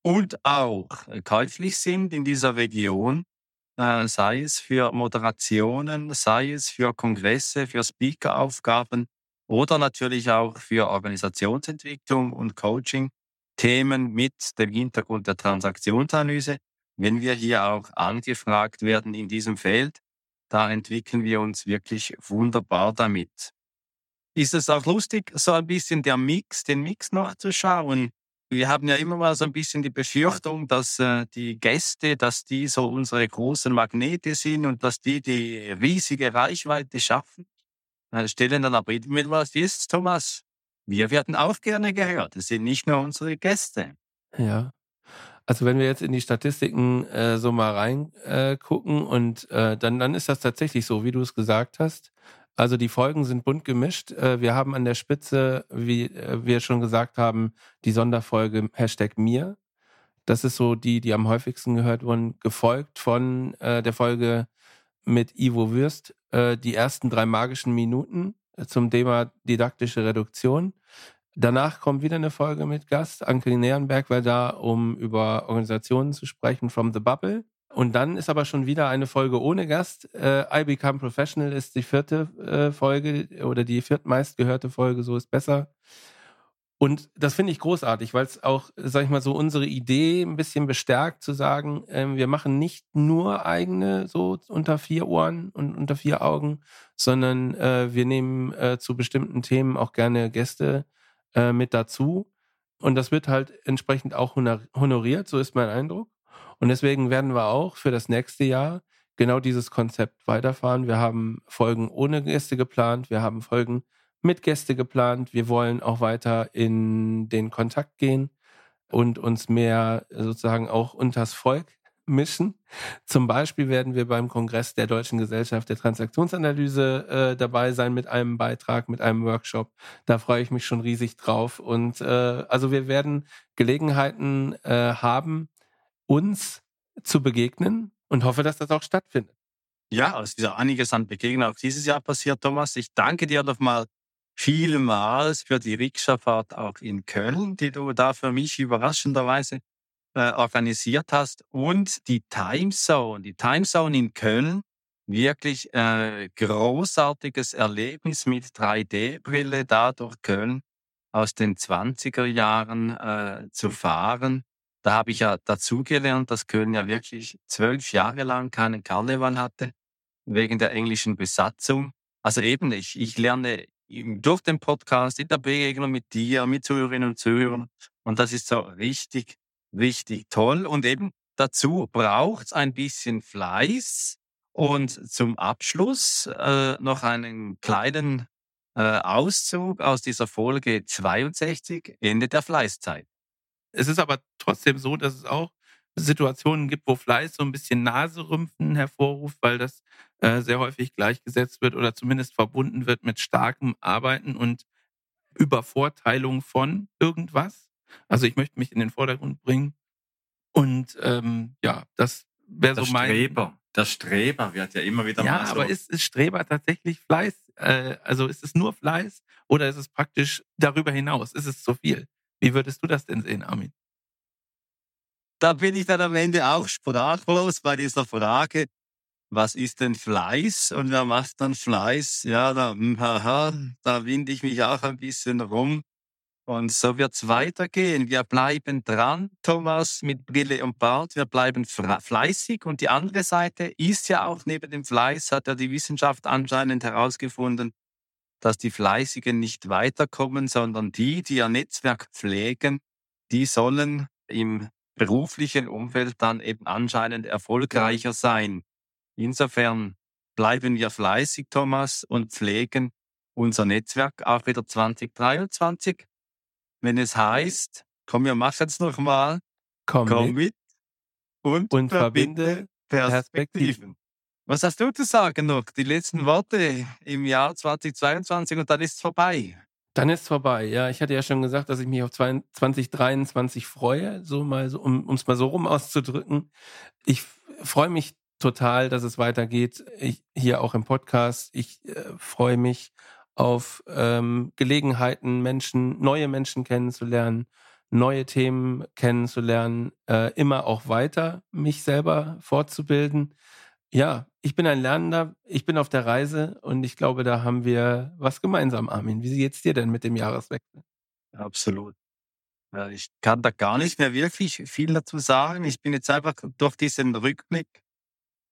und 0.03 0.37
auch 0.45 0.87
käuflich 1.23 1.75
sind 1.75 2.13
in 2.13 2.23
dieser 2.23 2.55
Region, 2.55 3.23
äh, 3.77 4.07
sei 4.07 4.41
es 4.41 4.59
für 4.59 4.91
Moderationen, 4.91 6.13
sei 6.13 6.51
es 6.51 6.69
für 6.69 6.93
Kongresse, 6.93 7.65
für 7.65 7.83
Speakeraufgaben 7.83 9.07
oder 9.47 9.79
natürlich 9.79 10.29
auch 10.29 10.59
für 10.59 10.87
Organisationsentwicklung 10.87 12.31
und 12.31 12.55
Coaching. 12.55 13.09
Themen 13.57 14.13
mit 14.13 14.35
dem 14.59 14.71
Hintergrund 14.71 15.25
der 15.25 15.35
Transaktionsanalyse. 15.35 16.57
Wenn 16.95 17.21
wir 17.21 17.33
hier 17.33 17.65
auch 17.65 17.89
angefragt 17.95 18.83
werden 18.83 19.15
in 19.15 19.27
diesem 19.27 19.57
Feld, 19.57 19.97
da 20.47 20.71
entwickeln 20.71 21.23
wir 21.23 21.41
uns 21.41 21.65
wirklich 21.65 22.15
wunderbar 22.21 22.93
damit 22.93 23.51
ist 24.39 24.53
es 24.53 24.69
auch 24.69 24.85
lustig, 24.85 25.31
so 25.35 25.51
ein 25.51 25.67
bisschen 25.67 26.01
der 26.01 26.15
Mix, 26.15 26.63
den 26.63 26.81
Mix 26.81 27.11
noch 27.11 27.35
zu 27.35 27.51
schauen. 27.51 28.11
Wir 28.49 28.69
haben 28.69 28.87
ja 28.87 28.95
immer 28.95 29.17
mal 29.17 29.35
so 29.35 29.43
ein 29.43 29.51
bisschen 29.51 29.83
die 29.83 29.89
Befürchtung, 29.89 30.67
dass 30.67 30.97
äh, 30.97 31.25
die 31.35 31.59
Gäste, 31.59 32.15
dass 32.15 32.45
die 32.45 32.67
so 32.67 32.87
unsere 32.87 33.27
großen 33.27 33.71
Magnete 33.71 34.33
sind 34.35 34.65
und 34.65 34.81
dass 34.81 35.01
die 35.01 35.21
die 35.21 35.71
riesige 35.71 36.33
Reichweite 36.33 36.99
schaffen. 37.01 37.45
Äh, 38.11 38.27
stellen 38.29 38.61
dann 38.61 38.73
aber 38.73 38.93
mit 39.07 39.29
was 39.29 39.53
ist, 39.55 39.91
Thomas. 39.91 40.41
Wir 40.87 41.11
werden 41.11 41.35
auch 41.35 41.59
gerne 41.59 41.93
gehört. 41.93 42.37
Das 42.37 42.47
sind 42.47 42.63
nicht 42.63 42.87
nur 42.87 43.01
unsere 43.01 43.35
Gäste. 43.35 43.95
Ja. 44.37 44.71
Also 45.45 45.65
wenn 45.65 45.79
wir 45.79 45.85
jetzt 45.85 46.01
in 46.01 46.13
die 46.13 46.21
Statistiken 46.21 47.05
äh, 47.07 47.37
so 47.37 47.51
mal 47.51 47.73
reingucken 47.75 48.99
äh, 49.01 49.05
und 49.05 49.47
dann, 49.51 49.99
dann 49.99 50.15
ist 50.15 50.29
das 50.29 50.39
tatsächlich 50.39 50.85
so, 50.85 51.03
wie 51.03 51.11
du 51.11 51.21
es 51.21 51.33
gesagt 51.35 51.79
hast. 51.79 52.11
Also 52.59 52.75
die 52.75 52.89
Folgen 52.89 53.23
sind 53.23 53.45
bunt 53.45 53.63
gemischt. 53.63 54.11
Äh, 54.11 54.41
wir 54.41 54.53
haben 54.53 54.75
an 54.75 54.83
der 54.83 54.93
Spitze, 54.93 55.65
wie 55.69 56.07
äh, 56.07 56.43
wir 56.43 56.59
schon 56.59 56.81
gesagt 56.81 57.17
haben, 57.17 57.53
die 57.85 57.93
Sonderfolge 57.93 58.69
Hashtag 58.73 59.17
mir. 59.17 59.55
Das 60.25 60.43
ist 60.43 60.57
so 60.57 60.75
die, 60.75 60.99
die 60.99 61.13
am 61.13 61.29
häufigsten 61.29 61.75
gehört 61.75 62.03
wurden, 62.03 62.37
gefolgt 62.41 62.99
von 62.99 63.53
äh, 63.61 63.81
der 63.81 63.93
Folge 63.93 64.49
mit 65.05 65.39
Ivo 65.39 65.71
Würst, 65.71 66.13
die 66.31 66.75
ersten 66.75 67.09
drei 67.09 67.25
magischen 67.25 67.73
Minuten 67.73 68.35
zum 68.67 68.91
Thema 68.91 69.31
didaktische 69.43 70.05
Reduktion. 70.05 70.73
Danach 71.35 71.79
kommt 71.79 72.03
wieder 72.03 72.17
eine 72.17 72.29
Folge 72.29 72.67
mit 72.67 72.87
Gast, 72.87 73.27
Anke 73.27 73.57
Nährenberg, 73.57 74.11
weil 74.11 74.21
da, 74.21 74.49
um 74.49 74.95
über 74.97 75.49
Organisationen 75.49 76.13
zu 76.13 76.27
sprechen, 76.27 76.69
From 76.69 76.93
the 76.93 76.99
Bubble. 76.99 77.45
Und 77.73 77.93
dann 77.93 78.17
ist 78.17 78.29
aber 78.29 78.45
schon 78.45 78.65
wieder 78.65 78.89
eine 78.89 79.05
Folge 79.05 79.41
ohne 79.41 79.67
Gast. 79.67 80.13
Äh, 80.15 80.61
I 80.61 80.63
Become 80.63 80.99
Professional 80.99 81.53
ist 81.53 81.75
die 81.75 81.83
vierte 81.83 82.27
äh, 82.39 82.71
Folge 82.71 83.27
oder 83.45 83.63
die 83.63 83.81
viertmeist 83.81 84.37
gehörte 84.37 84.69
Folge, 84.69 85.03
so 85.03 85.15
ist 85.15 85.29
besser. 85.29 85.69
Und 86.81 87.09
das 87.17 87.33
finde 87.33 87.51
ich 87.51 87.59
großartig, 87.59 88.13
weil 88.13 88.23
es 88.23 88.41
auch, 88.41 88.69
sag 88.77 89.03
ich 89.03 89.09
mal, 89.09 89.21
so 89.21 89.33
unsere 89.33 89.65
Idee 89.65 90.21
ein 90.23 90.37
bisschen 90.37 90.65
bestärkt, 90.65 91.21
zu 91.23 91.33
sagen, 91.33 91.83
ähm, 91.89 92.15
wir 92.15 92.27
machen 92.27 92.57
nicht 92.57 92.85
nur 92.95 93.45
eigene 93.45 94.07
so 94.07 94.39
unter 94.47 94.77
vier 94.77 95.05
Ohren 95.07 95.49
und 95.49 95.75
unter 95.75 95.97
vier 95.97 96.21
Augen, 96.21 96.61
sondern 96.95 97.53
äh, 97.55 97.93
wir 97.93 98.05
nehmen 98.05 98.53
äh, 98.53 98.77
zu 98.79 98.95
bestimmten 98.95 99.41
Themen 99.41 99.75
auch 99.75 99.91
gerne 99.91 100.31
Gäste 100.31 100.85
äh, 101.35 101.51
mit 101.51 101.73
dazu. 101.73 102.31
Und 102.81 102.95
das 102.95 103.11
wird 103.11 103.27
halt 103.27 103.53
entsprechend 103.65 104.13
auch 104.15 104.37
honoriert, 104.37 105.27
so 105.27 105.37
ist 105.37 105.55
mein 105.55 105.67
Eindruck. 105.67 106.09
Und 106.59 106.69
deswegen 106.69 107.09
werden 107.09 107.33
wir 107.33 107.45
auch 107.45 107.77
für 107.77 107.91
das 107.91 108.09
nächste 108.09 108.43
Jahr 108.43 108.81
genau 109.15 109.39
dieses 109.39 109.71
Konzept 109.71 110.27
weiterfahren. 110.27 110.87
Wir 110.87 110.97
haben 110.97 111.41
Folgen 111.47 111.89
ohne 111.89 112.23
Gäste 112.23 112.57
geplant, 112.57 113.09
wir 113.09 113.21
haben 113.21 113.41
Folgen 113.41 113.83
mit 114.21 114.41
Gäste 114.41 114.75
geplant. 114.75 115.33
Wir 115.33 115.47
wollen 115.47 115.81
auch 115.81 116.01
weiter 116.01 116.49
in 116.53 117.29
den 117.29 117.49
Kontakt 117.49 117.97
gehen 117.97 118.29
und 118.91 119.19
uns 119.19 119.49
mehr 119.49 120.05
sozusagen 120.09 120.67
auch 120.67 120.93
unters 120.93 121.33
Volk 121.33 121.67
mischen. 122.05 122.55
Zum 123.05 123.27
Beispiel 123.27 123.69
werden 123.69 123.93
wir 123.93 124.07
beim 124.07 124.29
Kongress 124.29 124.73
der 124.73 124.87
Deutschen 124.87 125.19
Gesellschaft 125.19 125.69
der 125.69 125.77
Transaktionsanalyse 125.77 127.07
äh, 127.07 127.37
dabei 127.37 127.71
sein 127.71 127.93
mit 127.93 128.07
einem 128.07 128.37
Beitrag, 128.37 128.89
mit 128.89 128.99
einem 128.99 129.23
Workshop. 129.25 129.71
Da 130.05 130.17
freue 130.17 130.41
ich 130.41 130.49
mich 130.49 130.65
schon 130.65 130.81
riesig 130.81 131.17
drauf. 131.17 131.59
Und 131.59 132.01
äh, 132.01 132.05
also 132.05 132.71
wir 132.71 132.87
werden 132.87 133.27
Gelegenheiten 133.55 134.55
äh, 134.63 134.93
haben, 134.95 135.49
uns 136.09 136.61
zu 137.03 137.21
begegnen 137.21 137.91
und 138.09 138.23
hoffe, 138.23 138.43
dass 138.43 138.57
das 138.57 138.71
auch 138.71 138.83
stattfindet. 138.83 139.35
Ja, 139.91 140.21
es 140.21 140.31
ist 140.31 140.39
ja 140.41 140.55
einiges 140.55 140.93
an 140.93 141.07
Begegnungen 141.07 141.49
auch 141.51 141.55
dieses 141.55 141.85
Jahr 141.85 142.01
passiert, 142.01 142.41
Thomas. 142.41 142.75
Ich 142.75 142.93
danke 142.93 143.27
dir 143.27 143.43
nochmal 143.43 143.85
vielmals 144.37 145.43
für 145.43 145.59
die 145.59 145.75
Rikscha-Fahrt 145.75 146.55
auch 146.57 146.79
in 146.81 147.05
Köln, 147.05 147.57
die 147.57 147.71
du 147.71 147.93
da 147.93 148.13
für 148.13 148.31
mich 148.31 148.59
überraschenderweise 148.59 149.59
äh, 150.15 150.31
organisiert 150.33 151.11
hast. 151.13 151.43
Und 151.49 152.07
die 152.07 152.21
Timezone, 152.29 153.23
die 153.23 153.35
Timezone 153.35 153.97
in 153.97 154.13
Köln, 154.13 154.61
wirklich 155.07 155.73
äh, 155.73 156.29
großartiges 156.35 157.53
Erlebnis 157.53 158.25
mit 158.25 158.45
3D-Brille 158.45 159.65
da 159.65 159.91
durch 159.91 160.15
Köln 160.21 160.61
aus 161.11 161.33
den 161.35 161.55
20er 161.57 162.25
Jahren 162.25 162.91
äh, 162.97 163.49
zu 163.51 163.71
fahren. 163.71 164.43
Da 164.81 164.93
habe 164.93 165.11
ich 165.11 165.19
ja 165.19 165.37
dazugelernt, 165.37 166.31
dass 166.31 166.47
Köln 166.47 166.73
ja 166.73 166.87
wirklich 166.87 167.37
zwölf 167.47 167.91
Jahre 167.91 168.23
lang 168.23 168.49
keinen 168.51 168.83
Karneval 168.83 169.37
hatte, 169.37 169.71
wegen 170.25 170.59
der 170.59 170.71
englischen 170.71 171.15
Besatzung. 171.15 171.91
Also 172.21 172.41
eben, 172.41 172.71
ich, 172.71 172.99
ich 172.99 173.17
lerne 173.17 173.65
durch 173.89 174.41
den 174.41 174.59
Podcast, 174.59 175.19
in 175.19 175.27
der 175.27 175.37
Begegnung 175.37 175.91
mit 175.91 176.13
dir, 176.13 176.45
mit 176.45 176.63
Zuhörerinnen 176.63 177.09
und 177.09 177.19
Zuhörern. 177.19 177.69
Und 178.03 178.19
das 178.19 178.33
ist 178.33 178.47
so 178.47 178.59
richtig, 178.59 179.35
richtig 179.73 180.29
toll. 180.29 180.65
Und 180.65 180.85
eben 180.85 181.11
dazu 181.35 181.87
braucht 181.91 182.47
es 182.47 182.53
ein 182.53 182.73
bisschen 182.73 183.21
Fleiß. 183.21 184.17
Und 184.51 185.11
zum 185.11 185.37
Abschluss 185.37 186.27
äh, 186.27 186.75
noch 186.79 187.03
einen 187.03 187.59
kleinen 187.61 188.27
äh, 188.75 188.81
Auszug 188.81 189.79
aus 189.81 190.01
dieser 190.01 190.27
Folge 190.27 190.85
62, 190.85 191.97
Ende 192.01 192.27
der 192.27 192.41
Fleißzeit. 192.41 193.07
Es 193.71 193.87
ist 193.87 193.99
aber 193.99 194.19
trotzdem 194.37 194.77
so, 194.77 194.97
dass 194.97 195.15
es 195.15 195.25
auch 195.25 195.51
Situationen 195.95 196.67
gibt, 196.67 196.83
wo 196.85 196.95
Fleiß 196.95 197.35
so 197.35 197.43
ein 197.43 197.51
bisschen 197.51 197.83
Naserümpfen 197.83 198.75
hervorruft, 198.75 199.37
weil 199.41 199.57
das 199.57 199.83
äh, 200.19 200.41
sehr 200.41 200.59
häufig 200.59 200.95
gleichgesetzt 200.95 201.61
wird 201.61 201.75
oder 201.75 201.93
zumindest 201.93 202.35
verbunden 202.35 202.85
wird 202.85 203.03
mit 203.03 203.19
starkem 203.19 203.75
Arbeiten 203.79 204.35
und 204.35 204.65
Übervorteilung 205.37 206.41
von 206.41 206.87
irgendwas. 206.99 207.69
Also 208.07 208.25
ich 208.25 208.35
möchte 208.35 208.59
mich 208.59 208.71
in 208.71 208.79
den 208.79 208.89
Vordergrund 208.89 209.41
bringen. 209.41 209.73
Und 210.51 210.97
ähm, 211.01 211.55
ja, 211.63 211.83
das 211.95 212.25
wäre 212.47 212.83
so 212.83 212.91
mein. 212.91 213.09
Streber. 213.09 213.55
Der 213.75 213.85
Streber 213.85 214.53
wird 214.55 214.73
ja 214.73 214.81
immer 214.81 215.05
wieder 215.05 215.23
ja, 215.23 215.33
mal 215.33 215.45
so. 215.45 215.51
aber 215.51 215.67
ist, 215.67 215.91
ist 215.91 216.01
Streber 216.01 216.43
tatsächlich 216.43 216.99
Fleiß? 217.01 217.35
Äh, 217.55 217.97
also 218.03 218.27
ist 218.27 218.43
es 218.43 218.55
nur 218.55 218.73
Fleiß 218.73 219.21
oder 219.47 219.69
ist 219.69 219.77
es 219.77 219.87
praktisch 219.87 220.43
darüber 220.57 220.91
hinaus? 220.91 221.33
Ist 221.33 221.45
es 221.45 221.63
zu 221.63 221.75
viel? 221.75 222.07
Wie 222.41 222.53
würdest 222.53 222.83
du 222.83 222.87
das 222.87 223.05
denn 223.05 223.21
sehen, 223.21 223.43
Armin? 223.43 223.73
da 225.39 225.53
bin 225.53 225.75
ich 225.75 225.85
dann 225.85 226.01
am 226.01 226.15
Ende 226.15 226.45
auch 226.45 226.67
sprachlos 226.67 227.61
bei 227.61 227.75
dieser 227.75 228.05
Frage, 228.05 228.65
was 229.31 229.55
ist 229.55 229.79
denn 229.79 229.95
Fleiß 229.95 230.71
und 230.73 230.91
wer 230.91 231.05
macht 231.05 231.39
dann 231.39 231.55
Fleiß? 231.55 232.23
Ja, 232.23 232.53
da, 232.53 232.71
hm, 232.71 232.99
haha, 232.99 233.53
da 233.83 234.05
winde 234.05 234.31
ich 234.31 234.43
mich 234.43 234.61
auch 234.63 234.83
ein 234.83 234.97
bisschen 234.97 235.39
rum. 235.39 235.83
Und 236.45 236.71
so 236.71 236.97
wird's 236.97 237.27
weitergehen. 237.27 238.09
Wir 238.09 238.23
bleiben 238.23 238.83
dran, 238.83 239.29
Thomas, 239.43 240.01
mit 240.01 240.25
Brille 240.25 240.63
und 240.63 240.79
Bart. 240.79 241.15
Wir 241.15 241.25
bleiben 241.25 241.63
fleißig. 241.63 242.65
Und 242.65 242.81
die 242.81 242.89
andere 242.89 243.23
Seite 243.23 243.65
ist 243.77 244.09
ja 244.09 244.25
auch 244.25 244.47
neben 244.47 244.71
dem 244.71 244.83
Fleiß, 244.83 245.31
hat 245.31 245.45
ja 245.45 245.53
die 245.53 245.69
Wissenschaft 245.69 246.25
anscheinend 246.25 246.83
herausgefunden, 246.83 247.71
dass 248.39 248.57
die 248.57 248.71
Fleißigen 248.71 249.39
nicht 249.39 249.69
weiterkommen, 249.69 250.47
sondern 250.47 250.91
die, 250.91 251.23
die 251.23 251.35
ihr 251.35 251.49
Netzwerk 251.49 252.09
pflegen, 252.13 252.79
die 253.31 253.45
sollen 253.45 254.07
im 254.27 254.69
beruflichen 254.95 255.67
Umfeld 255.67 256.15
dann 256.17 256.41
eben 256.41 256.65
anscheinend 256.65 257.25
erfolgreicher 257.25 258.13
sein. 258.13 258.63
Insofern 259.15 259.95
bleiben 260.35 260.75
wir 260.75 260.89
fleißig, 260.89 261.47
Thomas, 261.49 262.03
und 262.03 262.31
pflegen 262.31 262.91
unser 263.33 263.65
Netzwerk 263.65 264.25
auch 264.25 264.45
wieder 264.45 264.65
2023. 264.65 266.05
Wenn 266.81 266.97
es 266.97 267.15
heißt, 267.15 267.85
komm, 268.05 268.25
wir 268.25 268.35
machen 268.35 268.67
es 268.67 268.79
nochmal, 268.79 269.39
komm, 269.85 270.07
komm 270.07 270.33
mit, 270.33 270.55
und, 271.41 271.73
und 271.73 271.89
verbinde 271.89 272.67
Perspektiven. 272.89 273.09
Perspektiven. 273.09 273.95
Was 274.49 274.63
hast 274.63 274.79
du 274.79 274.89
zu 274.89 275.05
sagen 275.05 275.45
noch? 275.45 275.65
Die 275.77 275.83
letzten 275.83 276.25
Worte 276.25 276.87
im 277.05 277.23
Jahr 277.23 277.55
2022 277.55 278.57
und 278.57 278.67
dann 278.67 278.81
ist 278.81 278.95
es 278.95 278.99
vorbei. 278.99 279.55
Dann 279.93 280.09
ist 280.09 280.21
es 280.21 280.27
vorbei. 280.27 280.65
Ja, 280.65 280.89
ich 280.89 281.03
hatte 281.03 281.13
ja 281.13 281.21
schon 281.21 281.43
gesagt, 281.43 281.69
dass 281.69 281.79
ich 281.79 281.85
mich 281.85 282.01
auf 282.01 282.09
2023 282.09 283.67
freue, 283.67 284.23
so 284.23 284.43
mal 284.43 284.67
so, 284.71 284.81
um 284.81 285.07
es 285.13 285.27
mal 285.27 285.35
so 285.35 285.49
rum 285.49 285.67
auszudrücken. 285.67 286.49
Ich 287.05 287.21
freue 287.61 287.89
mich 287.89 288.15
total, 288.39 288.89
dass 288.89 289.03
es 289.03 289.19
weitergeht. 289.19 289.85
Ich, 289.99 290.23
hier 290.35 290.61
auch 290.61 290.73
im 290.73 290.83
Podcast. 290.83 291.51
Ich 291.53 291.85
äh, 291.85 292.05
freue 292.17 292.57
mich 292.57 292.91
auf 293.35 293.83
ähm, 293.85 294.51
Gelegenheiten, 294.55 295.43
Menschen, 295.43 296.01
neue 296.01 296.27
Menschen 296.27 296.63
kennenzulernen, 296.63 297.45
neue 297.91 298.25
Themen 298.25 298.85
kennenzulernen, 298.95 299.91
äh, 300.09 300.33
immer 300.33 300.65
auch 300.65 300.87
weiter 300.87 301.43
mich 301.51 301.83
selber 301.83 302.37
fortzubilden. 302.41 303.35
Ja, 303.91 304.27
ich 304.41 304.55
bin 304.55 304.67
ein 304.67 304.81
Lernender, 304.81 305.35
ich 305.45 305.65
bin 305.65 305.77
auf 305.77 305.89
der 305.89 306.05
Reise 306.05 306.59
und 306.61 306.83
ich 306.83 306.95
glaube, 306.95 307.23
da 307.23 307.43
haben 307.43 307.65
wir 307.65 308.13
was 308.17 308.41
gemeinsam, 308.41 308.87
Armin. 308.87 309.23
Wie 309.23 309.35
geht's 309.35 309.61
dir 309.61 309.73
denn 309.73 309.89
mit 309.89 310.03
dem 310.03 310.15
Jahreswechsel? 310.15 310.83
Absolut. 311.33 311.95
Ja, 312.73 312.89
ich 312.89 313.09
kann 313.21 313.41
da 313.41 313.51
gar 313.51 313.77
nicht 313.79 313.97
mehr 313.99 314.13
wirklich 314.13 314.63
viel 314.67 314.93
dazu 314.93 315.17
sagen. 315.17 315.63
Ich 315.63 315.81
bin 315.81 315.93
jetzt 315.93 316.09
einfach 316.09 316.35
durch 316.57 316.75
diesen 316.75 317.15
Rückblick 317.15 317.67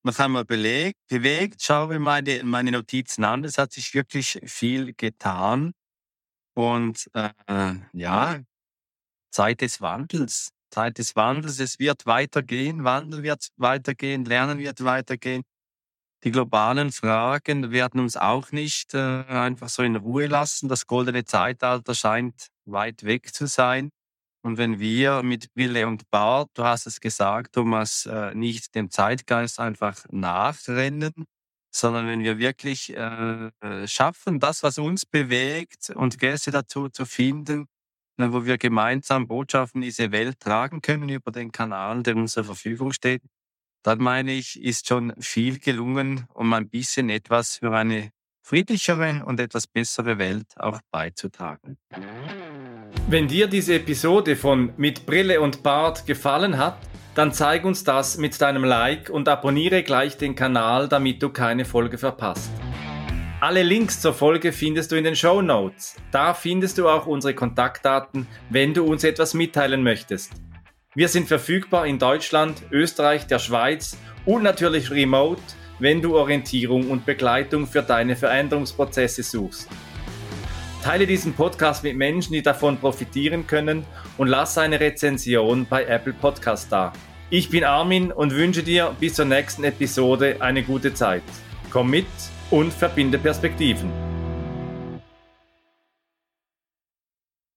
noch 0.03 0.17
einmal 0.19 0.45
belegt, 0.45 0.99
bewegt, 1.07 1.61
schaue 1.61 1.99
meine, 1.99 2.43
meine 2.43 2.71
Notizen 2.71 3.23
an. 3.23 3.43
Es 3.43 3.57
hat 3.57 3.73
sich 3.73 3.93
wirklich 3.93 4.39
viel 4.45 4.93
getan. 4.93 5.73
Und 6.55 7.09
äh, 7.13 7.31
ja, 7.93 8.41
Zeit 9.31 9.61
des 9.61 9.81
Wandels. 9.81 10.49
Zeit 10.69 10.97
des 10.97 11.15
Wandels. 11.15 11.59
Es 11.59 11.79
wird 11.79 12.05
weitergehen. 12.05 12.83
Wandel 12.83 13.23
wird 13.23 13.49
weitergehen. 13.57 14.25
Lernen 14.25 14.59
wird 14.59 14.83
weitergehen. 14.83 15.43
Die 16.23 16.31
globalen 16.31 16.91
Fragen 16.91 17.71
werden 17.71 17.99
uns 17.99 18.17
auch 18.17 18.51
nicht 18.51 18.93
äh, 18.93 19.23
einfach 19.27 19.69
so 19.69 19.83
in 19.83 19.95
Ruhe 19.95 20.27
lassen. 20.27 20.67
Das 20.67 20.87
goldene 20.87 21.25
Zeitalter 21.25 21.93
scheint 21.93 22.47
weit 22.65 23.03
weg 23.03 23.33
zu 23.33 23.45
sein. 23.47 23.91
Und 24.41 24.57
wenn 24.57 24.79
wir 24.79 25.23
mit 25.23 25.49
Wille 25.55 25.87
und 25.87 26.09
Bart, 26.09 26.49
du 26.53 26.63
hast 26.63 26.87
es 26.87 26.99
gesagt, 26.99 27.53
Thomas, 27.53 28.05
äh, 28.05 28.33
nicht 28.33 28.73
dem 28.75 28.89
Zeitgeist 28.89 29.59
einfach 29.59 30.05
nachrennen, 30.09 31.13
sondern 31.71 32.07
wenn 32.07 32.23
wir 32.23 32.39
wirklich 32.39 32.95
äh, 32.95 33.51
äh 33.61 33.87
schaffen, 33.87 34.39
das, 34.39 34.63
was 34.63 34.77
uns 34.79 35.05
bewegt 35.05 35.91
und 35.91 36.17
Gäste 36.19 36.51
dazu 36.51 36.89
zu 36.89 37.05
finden, 37.05 37.67
wo 38.17 38.45
wir 38.45 38.57
gemeinsam 38.57 39.27
Botschaften 39.27 39.81
in 39.81 39.87
diese 39.87 40.11
Welt 40.11 40.39
tragen 40.39 40.81
können 40.81 41.09
über 41.09 41.31
den 41.31 41.51
Kanal, 41.51 42.03
der 42.03 42.15
uns 42.15 42.33
zur 42.33 42.43
Verfügung 42.43 42.91
steht, 42.91 43.21
dann 43.83 43.99
meine 43.99 44.33
ich, 44.33 44.61
ist 44.61 44.87
schon 44.87 45.13
viel 45.19 45.59
gelungen, 45.59 46.25
um 46.33 46.51
ein 46.53 46.69
bisschen 46.69 47.09
etwas 47.09 47.57
für 47.57 47.71
eine 47.71 48.11
friedlichere 48.41 49.23
und 49.25 49.39
etwas 49.39 49.67
bessere 49.67 50.17
Welt 50.17 50.47
auch 50.55 50.79
beizutragen. 50.91 51.77
Wenn 53.09 53.27
dir 53.27 53.47
diese 53.47 53.75
Episode 53.75 54.35
von 54.35 54.71
Mit 54.77 55.05
Brille 55.05 55.41
und 55.41 55.63
Bart 55.63 56.05
gefallen 56.05 56.57
hat, 56.57 56.77
dann 57.15 57.33
zeig 57.33 57.65
uns 57.65 57.83
das 57.83 58.17
mit 58.17 58.39
deinem 58.39 58.63
Like 58.63 59.09
und 59.09 59.27
abonniere 59.27 59.83
gleich 59.83 60.17
den 60.17 60.35
Kanal, 60.35 60.87
damit 60.87 61.21
du 61.23 61.29
keine 61.29 61.65
Folge 61.65 61.97
verpasst. 61.97 62.51
Alle 63.39 63.61
Links 63.61 64.01
zur 64.01 64.15
Folge 64.15 64.51
findest 64.51 64.91
du 64.91 64.95
in 64.95 65.03
den 65.03 65.15
Show 65.15 65.43
Notes. 65.43 65.95
Da 66.09 66.33
findest 66.33 66.79
du 66.79 66.89
auch 66.89 67.05
unsere 67.05 67.35
Kontaktdaten, 67.35 68.25
wenn 68.49 68.73
du 68.73 68.83
uns 68.83 69.03
etwas 69.03 69.35
mitteilen 69.35 69.83
möchtest. 69.83 70.31
Wir 70.95 71.07
sind 71.07 71.27
verfügbar 71.27 71.85
in 71.85 71.99
Deutschland, 71.99 72.63
Österreich, 72.71 73.27
der 73.27 73.37
Schweiz 73.37 73.95
und 74.25 74.41
natürlich 74.41 74.89
remote, 74.89 75.39
wenn 75.77 76.01
du 76.01 76.17
Orientierung 76.17 76.89
und 76.89 77.05
Begleitung 77.05 77.67
für 77.67 77.83
deine 77.83 78.15
Veränderungsprozesse 78.15 79.21
suchst. 79.21 79.69
Teile 80.83 81.05
diesen 81.05 81.33
Podcast 81.33 81.83
mit 81.83 81.95
Menschen, 81.95 82.33
die 82.33 82.41
davon 82.41 82.79
profitieren 82.79 83.45
können 83.45 83.85
und 84.17 84.29
lass 84.29 84.57
eine 84.57 84.79
Rezension 84.79 85.67
bei 85.69 85.85
Apple 85.85 86.13
Podcast 86.13 86.71
da. 86.71 86.91
Ich 87.29 87.51
bin 87.51 87.63
Armin 87.63 88.11
und 88.11 88.33
wünsche 88.33 88.63
dir 88.63 88.95
bis 88.99 89.13
zur 89.13 89.25
nächsten 89.25 89.63
Episode 89.63 90.37
eine 90.39 90.63
gute 90.63 90.95
Zeit. 90.95 91.21
Komm 91.69 91.91
mit 91.91 92.07
und 92.51 92.73
verbinde 92.73 93.17
Perspektiven. 93.17 93.89